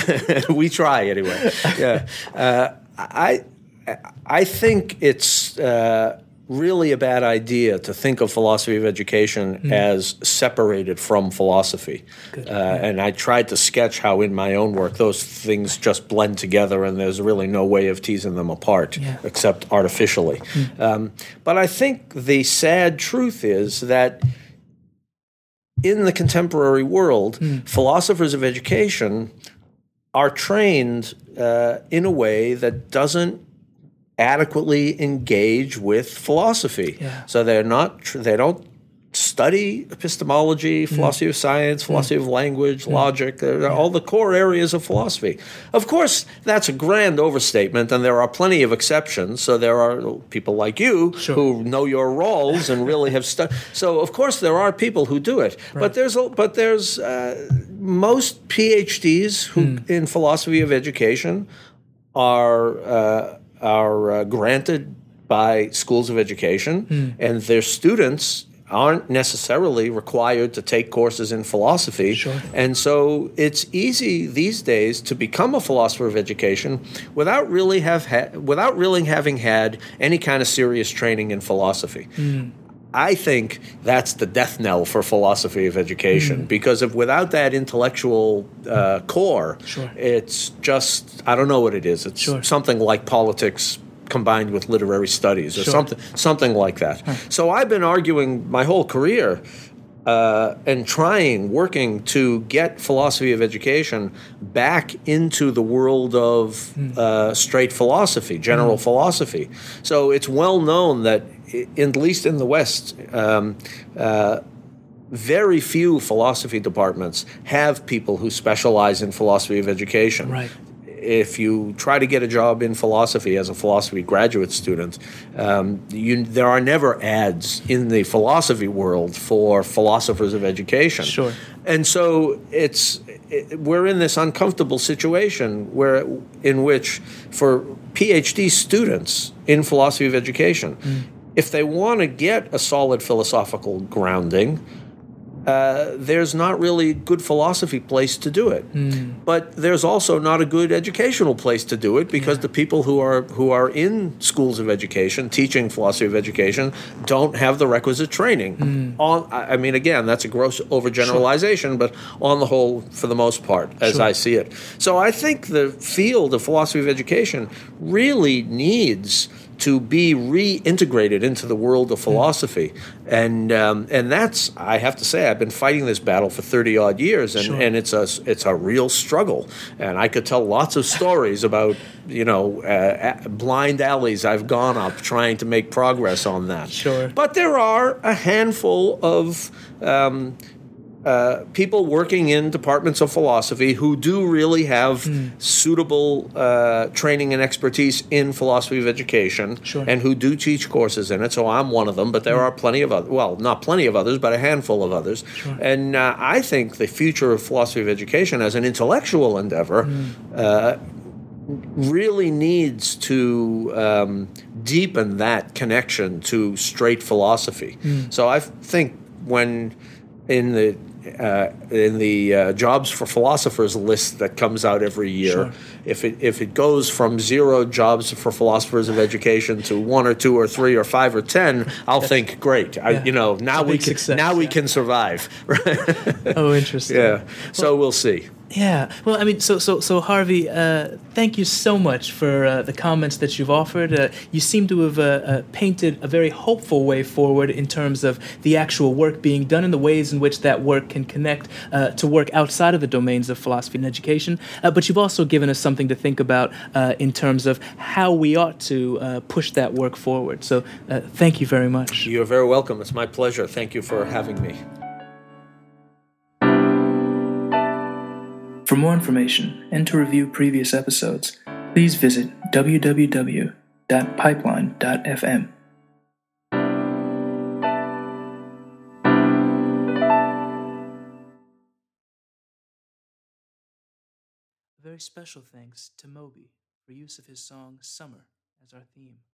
we 0.50 0.70
try 0.70 1.08
anyway. 1.10 1.52
Yeah. 1.78 2.08
Uh, 2.34 2.70
I 2.98 3.44
I 4.26 4.44
think 4.44 4.98
it's. 5.02 5.58
Uh, 5.60 6.22
Really, 6.50 6.92
a 6.92 6.98
bad 6.98 7.24
idea 7.24 7.80
to 7.80 7.94
think 7.94 8.20
of 8.20 8.30
philosophy 8.30 8.76
of 8.76 8.84
education 8.84 9.72
as 9.72 10.16
separated 10.22 11.00
from 11.00 11.32
philosophy. 11.32 12.04
Uh, 12.36 12.50
and 12.50 13.00
I 13.00 13.12
tried 13.12 13.48
to 13.50 13.56
sketch 13.56 14.00
how, 14.00 14.20
in 14.20 14.36
my 14.36 14.56
own 14.56 14.74
work, 14.74 14.98
those 14.98 15.24
things 15.24 15.78
just 15.78 16.10
blend 16.10 16.38
together, 16.38 16.84
and 16.84 17.00
there's 17.00 17.22
really 17.22 17.48
no 17.48 17.64
way 17.64 17.88
of 17.88 18.02
teasing 18.02 18.36
them 18.36 18.50
apart 18.50 18.98
Yeah. 18.98 19.16
except 19.24 19.66
artificially. 19.72 20.42
Um, 20.78 21.14
but 21.46 21.58
I 21.58 21.68
think 21.68 22.14
the 22.16 22.44
sad 22.44 23.00
truth 23.00 23.46
is 23.46 23.80
that 23.80 24.22
in 25.84 26.04
the 26.04 26.12
contemporary 26.12 26.84
world, 26.84 27.40
philosophers 27.64 28.34
of 28.34 28.44
education 28.44 29.32
are 30.14 30.30
trained 30.30 31.14
uh, 31.38 31.78
in 31.90 32.04
a 32.04 32.12
way 32.12 32.56
that 32.56 32.92
doesn't 32.92 33.40
adequately 34.22 35.02
engage 35.02 35.78
with 35.78 36.08
philosophy. 36.18 36.98
Yeah. 37.02 37.26
So 37.26 37.44
they're 37.44 37.64
not. 37.78 38.02
Tr- 38.02 38.20
they 38.20 38.38
don't 38.38 38.66
study 39.14 39.86
epistemology, 39.92 40.86
philosophy 40.86 41.28
of 41.28 41.36
science, 41.36 41.84
philosophy 41.84 42.16
of 42.16 42.28
language, 42.28 42.88
logic. 42.88 43.44
All 43.44 43.90
the 43.90 44.00
core 44.00 44.34
areas 44.34 44.74
of 44.74 44.86
philosophy. 44.86 45.38
Of 45.74 45.86
course, 45.88 46.26
that's 46.46 46.70
a 46.70 46.72
grand 46.72 47.20
overstatement, 47.20 47.92
and 47.92 48.06
there 48.06 48.22
are 48.22 48.28
plenty 48.30 48.64
of 48.64 48.72
exceptions. 48.72 49.42
So 49.42 49.58
there 49.58 49.78
are 49.82 50.14
people 50.30 50.56
like 50.56 50.80
you 50.80 51.12
Sure. 51.18 51.36
who 51.36 51.62
know 51.64 51.84
your 51.84 52.14
roles 52.14 52.70
and 52.70 52.88
really 52.88 53.12
have 53.12 53.26
studied. 53.26 53.56
So 53.74 54.00
of 54.00 54.12
course 54.14 54.40
there 54.40 54.58
are 54.58 54.72
people 54.72 55.04
who 55.08 55.20
do 55.20 55.42
it, 55.42 55.58
but 55.74 55.94
there's 55.94 56.16
a, 56.16 56.30
but 56.30 56.54
there's 56.54 56.98
uh, 57.00 57.50
most 57.80 58.48
PhDs 58.48 59.48
who 59.54 59.62
in 59.94 60.06
philosophy 60.06 60.62
of 60.62 60.72
education 60.72 61.48
are 62.16 62.80
uh, 62.84 63.38
are 63.62 64.12
uh, 64.12 64.24
granted 64.24 64.96
by 65.28 65.70
schools 65.70 66.10
of 66.10 66.18
education, 66.18 67.16
and 67.20 67.42
their 67.44 67.62
students 67.62 68.46
aren't 68.70 69.10
necessarily 69.10 69.90
required 69.90 70.54
to 70.54 70.62
take 70.62 70.90
courses 70.90 71.32
in 71.32 71.44
philosophy. 71.44 72.14
Sure. 72.16 72.42
And 72.54 72.78
so 72.78 73.30
it's 73.36 73.66
easy 73.74 74.28
these 74.28 74.62
days 74.62 75.02
to 75.02 75.16
become 75.16 75.54
a 75.54 75.60
philosopher 75.60 76.08
of 76.08 76.16
education 76.16 76.80
without 77.14 77.50
really 77.50 77.82
have 77.82 78.06
ha- 78.06 78.30
without 78.40 78.78
really 78.78 79.04
having 79.04 79.38
had 79.38 79.78
any 80.00 80.18
kind 80.18 80.42
of 80.42 80.48
serious 80.48 80.90
training 80.90 81.32
in 81.32 81.42
philosophy. 81.42 82.08
I 82.94 83.16
think 83.16 83.60
that's 83.84 84.14
the 84.14 84.26
death 84.26 84.60
knell 84.60 84.84
for 84.86 85.02
philosophy 85.02 85.66
of 85.66 85.78
education 85.78 86.46
because 86.46 86.82
if 86.82 86.94
without 86.94 87.32
that 87.32 87.54
intellectual 87.54 88.46
uh, 88.70 89.00
core, 89.08 89.58
Sure. 89.66 89.90
it's 89.96 90.50
just 90.62 91.24
I 91.26 91.36
don't 91.36 91.48
know 91.48 91.62
what 91.62 91.74
it 91.74 91.86
is. 91.86 92.06
It's 92.06 92.20
Sure. 92.22 92.44
something 92.44 92.80
like 92.80 93.06
politics 93.06 93.80
combined 94.10 94.52
with 94.52 94.68
literary 94.68 95.08
studies 95.08 95.58
or 95.58 95.64
Sure. 95.64 95.72
something 95.72 95.98
something 96.16 96.54
like 96.54 96.80
that. 96.80 97.02
So 97.30 97.50
I've 97.50 97.70
been 97.70 97.84
arguing 97.84 98.50
my 98.52 98.66
whole 98.66 98.84
career 98.84 99.42
uh, 100.06 100.56
and 100.66 100.88
trying, 100.88 101.52
working 101.52 102.02
to 102.04 102.42
get 102.50 102.82
philosophy 102.82 103.32
of 103.34 103.42
education 103.42 104.12
back 104.42 104.96
into 105.06 105.52
the 105.52 105.62
world 105.62 106.16
of 106.16 106.74
uh, 106.98 107.34
straight 107.36 107.72
philosophy, 107.72 108.40
general 108.40 108.78
philosophy. 108.78 109.48
So 109.84 110.10
it's 110.10 110.28
well 110.28 110.60
known 110.60 111.04
that, 111.04 111.22
i- 111.54 111.68
at 111.78 111.96
least 111.96 112.26
in 112.26 112.38
the 112.38 112.46
West, 112.46 112.96
um, 113.14 113.56
uh, 113.98 114.40
very 115.12 115.60
few 115.60 116.00
philosophy 116.00 116.60
departments 116.60 117.26
have 117.44 117.86
people 117.86 118.18
who 118.18 118.30
specialize 118.30 119.02
in 119.02 119.12
philosophy 119.12 119.60
of 119.60 119.68
education 119.68 120.30
Right. 120.30 120.50
if 120.88 121.38
you 121.40 121.74
try 121.78 122.00
to 122.00 122.06
get 122.08 122.24
a 122.24 122.28
job 122.28 122.62
in 122.64 122.76
philosophy 122.76 123.36
as 123.36 123.50
a 123.50 123.54
philosophy 123.54 124.04
graduate 124.04 124.52
student, 124.52 125.00
um, 125.36 125.82
you, 125.90 126.24
there 126.24 126.48
are 126.48 126.62
never 126.62 127.02
ads 127.04 127.62
in 127.68 127.90
the 127.90 128.04
philosophy 128.04 128.68
world 128.70 129.16
for 129.16 129.64
philosophers 129.64 130.34
of 130.34 130.44
education. 130.46 131.04
Sure. 131.04 131.34
And 131.66 131.86
so 131.86 132.40
it's 132.52 133.02
it, 133.30 133.60
we're 133.60 133.88
in 133.88 134.00
this 134.00 134.16
uncomfortable 134.16 134.80
situation 134.80 135.74
where 135.74 136.06
in 136.44 136.64
which 136.64 137.02
for 137.32 137.66
PhD 137.94 138.50
students 138.50 139.34
in 139.48 139.64
philosophy 139.64 140.06
of 140.06 140.16
education, 140.16 140.78
if 141.36 141.52
they 141.52 141.64
want 141.64 142.02
to 142.02 142.08
get 142.08 142.54
a 142.54 142.60
solid 142.60 143.02
philosophical 143.02 143.80
grounding, 143.82 144.66
uh, 145.46 145.94
there's 145.96 146.36
not 146.36 146.60
really 146.60 146.92
a 146.92 146.94
good 146.94 147.22
philosophy 147.22 147.80
place 147.80 148.16
to 148.18 148.30
do 148.30 148.50
it. 148.50 148.72
Mm. 148.74 149.26
But 149.26 149.54
there's 149.54 149.84
also 149.84 150.20
not 150.20 150.40
a 150.40 150.46
good 150.46 150.72
educational 150.72 151.34
place 151.34 151.64
to 151.66 151.78
do 151.78 151.98
it 151.98 152.10
because 152.10 152.38
yeah. 152.38 152.44
the 152.44 152.50
people 152.50 152.84
who 152.84 153.00
are 153.00 153.24
who 153.24 153.50
are 153.50 153.70
in 153.70 154.20
schools 154.22 154.60
of 154.60 154.70
education 154.70 155.30
teaching 155.30 155.70
philosophy 155.70 156.06
of 156.06 156.16
education 156.16 156.74
don't 157.06 157.36
have 157.36 157.58
the 157.58 157.68
requisite 157.68 158.12
training. 158.12 158.58
Mm. 158.58 158.96
On, 159.00 159.28
I 159.32 159.58
mean, 159.58 159.74
again, 159.74 160.06
that's 160.06 160.26
a 160.26 160.28
gross 160.28 160.60
overgeneralization, 160.62 161.56
sure. 161.58 161.78
but 161.78 161.96
on 162.22 162.40
the 162.40 162.46
whole, 162.46 162.82
for 162.92 163.08
the 163.08 163.16
most 163.16 163.44
part, 163.44 163.72
as 163.82 163.94
sure. 163.94 164.02
I 164.04 164.12
see 164.12 164.36
it. 164.36 164.54
So 164.78 164.98
I 164.98 165.12
think 165.12 165.48
the 165.48 165.72
field 165.72 166.36
of 166.36 166.44
philosophy 166.44 166.80
of 166.80 166.88
education 166.88 167.50
really 167.80 168.44
needs 168.44 169.28
to 169.62 169.80
be 169.80 170.14
reintegrated 170.14 171.24
into 171.24 171.46
the 171.46 171.56
world 171.56 171.92
of 171.92 172.00
hmm. 172.00 172.04
philosophy, 172.04 172.74
and 173.08 173.52
um, 173.52 173.88
and 173.90 174.12
that's 174.12 174.52
I 174.58 174.78
have 174.78 174.96
to 174.98 175.06
say 175.06 175.30
I've 175.30 175.40
been 175.40 175.52
fighting 175.52 175.86
this 175.86 176.00
battle 176.00 176.30
for 176.30 176.42
thirty 176.42 176.78
odd 176.78 177.00
years, 177.00 177.36
and, 177.36 177.46
sure. 177.46 177.62
and 177.62 177.76
it's 177.76 177.94
a 177.94 178.08
it's 178.26 178.46
a 178.46 178.56
real 178.56 178.90
struggle, 178.90 179.48
and 179.80 179.98
I 179.98 180.08
could 180.08 180.26
tell 180.26 180.44
lots 180.46 180.76
of 180.76 180.86
stories 180.86 181.44
about 181.44 181.76
you 182.08 182.26
know 182.26 182.62
uh, 182.64 183.28
blind 183.28 183.82
alleys 183.82 184.26
I've 184.26 184.48
gone 184.48 184.78
up 184.78 184.98
trying 184.98 185.38
to 185.38 185.46
make 185.46 185.72
progress 185.72 186.26
on 186.26 186.48
that. 186.48 186.70
Sure, 186.70 187.10
but 187.10 187.34
there 187.34 187.58
are 187.58 188.00
a 188.04 188.14
handful 188.14 189.00
of 189.02 189.52
um, 189.82 190.38
uh, 191.04 191.44
people 191.54 191.86
working 191.88 192.30
in 192.30 192.52
departments 192.52 193.02
of 193.02 193.12
philosophy 193.12 193.74
who 193.74 193.96
do 193.96 194.28
really 194.28 194.66
have 194.66 195.06
mm. 195.06 195.32
suitable 195.42 196.30
uh, 196.36 196.88
training 196.88 197.34
and 197.34 197.42
expertise 197.42 198.04
in 198.12 198.32
philosophy 198.32 198.78
of 198.78 198.86
education 198.86 199.62
sure. 199.64 199.84
and 199.88 200.02
who 200.02 200.14
do 200.14 200.36
teach 200.36 200.70
courses 200.70 201.10
in 201.10 201.24
it. 201.24 201.34
So 201.34 201.48
I'm 201.48 201.72
one 201.72 201.88
of 201.88 201.96
them, 201.96 202.12
but 202.12 202.24
there 202.24 202.38
mm. 202.38 202.42
are 202.42 202.52
plenty 202.52 202.84
of 202.84 202.92
others. 202.92 203.10
Well, 203.10 203.36
not 203.38 203.64
plenty 203.64 203.88
of 203.88 203.96
others, 203.96 204.20
but 204.20 204.32
a 204.32 204.38
handful 204.38 204.84
of 204.84 204.92
others. 204.92 205.24
Sure. 205.36 205.58
And 205.60 205.96
uh, 205.96 206.16
I 206.20 206.42
think 206.42 206.78
the 206.78 206.88
future 206.88 207.32
of 207.32 207.42
philosophy 207.42 207.82
of 207.82 207.88
education 207.88 208.42
as 208.42 208.54
an 208.54 208.64
intellectual 208.64 209.38
endeavor. 209.38 209.86
Mm. 209.86 210.80
Really 211.76 212.32
needs 212.32 212.96
to 212.98 213.74
um, 213.76 214.30
deepen 214.64 215.18
that 215.18 215.54
connection 215.54 216.22
to 216.22 216.56
straight 216.56 217.04
philosophy. 217.04 217.74
Hmm. 217.82 218.10
So 218.10 218.30
I 218.30 218.40
think 218.40 218.98
when 219.26 219.76
in 220.30 220.54
the 220.54 220.78
uh, 221.20 221.52
in 221.70 221.98
the 221.98 222.34
uh, 222.34 222.54
jobs 222.54 222.90
for 222.90 223.06
philosophers 223.06 223.76
list 223.76 224.20
that 224.20 224.38
comes 224.38 224.64
out 224.64 224.84
every 224.84 225.10
year. 225.10 225.32
Sure. 225.32 225.54
If 225.86 226.04
it 226.04 226.18
if 226.20 226.42
it 226.42 226.54
goes 226.54 226.90
from 226.90 227.20
zero 227.20 227.66
jobs 227.66 228.12
for 228.12 228.32
philosophers 228.32 228.88
of 228.90 229.00
education 229.00 229.62
to 229.64 229.80
one 229.80 230.06
or 230.06 230.14
two 230.14 230.38
or 230.38 230.48
three 230.48 230.76
or 230.76 230.84
five 230.84 231.16
or 231.16 231.22
ten, 231.22 231.72
I'll 231.88 232.02
think 232.02 232.40
great. 232.40 232.78
I, 232.78 233.04
you 233.04 233.12
know 233.12 233.36
now 233.36 233.64
we 233.64 233.78
can 233.78 233.86
success, 233.86 234.18
now 234.18 234.32
yeah. 234.32 234.38
we 234.38 234.48
can 234.48 234.68
survive. 234.68 235.28
oh, 236.36 236.54
interesting. 236.54 236.98
Yeah. 236.98 237.24
So 237.52 237.72
well, 237.72 237.78
we'll 237.80 237.92
see. 237.92 238.30
Yeah. 238.56 238.92
Well, 239.06 239.20
I 239.20 239.24
mean, 239.24 239.40
so 239.40 239.60
so 239.60 239.80
so 239.80 240.02
Harvey, 240.02 240.50
uh, 240.50 240.98
thank 241.14 241.38
you 241.38 241.46
so 241.46 241.78
much 241.78 242.12
for 242.12 242.46
uh, 242.46 242.62
the 242.62 242.74
comments 242.74 243.18
that 243.18 243.40
you've 243.40 243.50
offered. 243.50 243.98
Uh, 243.98 244.10
you 244.32 244.40
seem 244.40 244.68
to 244.68 244.82
have 244.82 245.00
uh, 245.00 245.02
uh, 245.02 245.42
painted 245.52 245.98
a 246.04 246.08
very 246.08 246.30
hopeful 246.30 246.86
way 246.86 247.04
forward 247.04 247.50
in 247.50 247.66
terms 247.66 248.04
of 248.04 248.20
the 248.42 248.58
actual 248.58 248.94
work 248.94 249.22
being 249.22 249.46
done 249.46 249.64
and 249.64 249.74
the 249.74 249.78
ways 249.78 250.12
in 250.12 250.20
which 250.20 250.42
that 250.42 250.62
work 250.62 250.90
can 250.90 251.06
connect 251.06 251.48
uh, 251.72 251.92
to 251.92 252.08
work 252.08 252.30
outside 252.34 252.74
of 252.74 252.82
the 252.82 252.88
domains 252.88 253.30
of 253.30 253.38
philosophy 253.38 253.78
and 253.78 253.86
education. 253.86 254.40
but 254.62 254.88
you've 254.88 254.98
also 254.98 255.24
given 255.24 255.50
us 255.50 255.60
something 255.60 255.88
to 255.88 255.96
think 255.96 256.20
about 256.20 256.52
in 257.00 257.12
terms 257.14 257.46
of 257.46 257.60
how 257.78 258.12
we 258.12 258.36
ought 258.36 258.60
to 258.60 259.22
push 259.28 259.52
that 259.52 259.74
work 259.74 259.96
forward. 259.96 260.44
So, 260.44 260.64
thank 260.90 261.40
you 261.40 261.48
very 261.48 261.70
much. 261.70 262.06
You're 262.06 262.26
very 262.26 262.46
welcome. 262.46 262.82
It's 262.82 262.94
my 262.94 263.06
pleasure. 263.06 263.48
Thank 263.48 263.74
you 263.74 263.82
for 263.82 264.06
having 264.06 264.42
me. 264.42 264.56
For 268.72 268.78
more 268.78 268.94
information 268.94 269.68
and 269.70 269.86
to 269.88 269.98
review 269.98 270.28
previous 270.28 270.74
episodes, 270.74 271.38
please 271.74 271.96
visit 271.96 272.32
www.pipeline.fm. 272.54 275.52
Very 284.82 285.00
special 285.02 285.42
thanks 285.42 285.92
to 285.98 286.08
Moby 286.08 286.52
for 286.86 286.94
use 286.94 287.20
of 287.20 287.26
his 287.26 287.44
song 287.44 287.80
Summer 287.82 288.28
as 288.66 288.74
our 288.74 288.86
theme. 288.96 289.18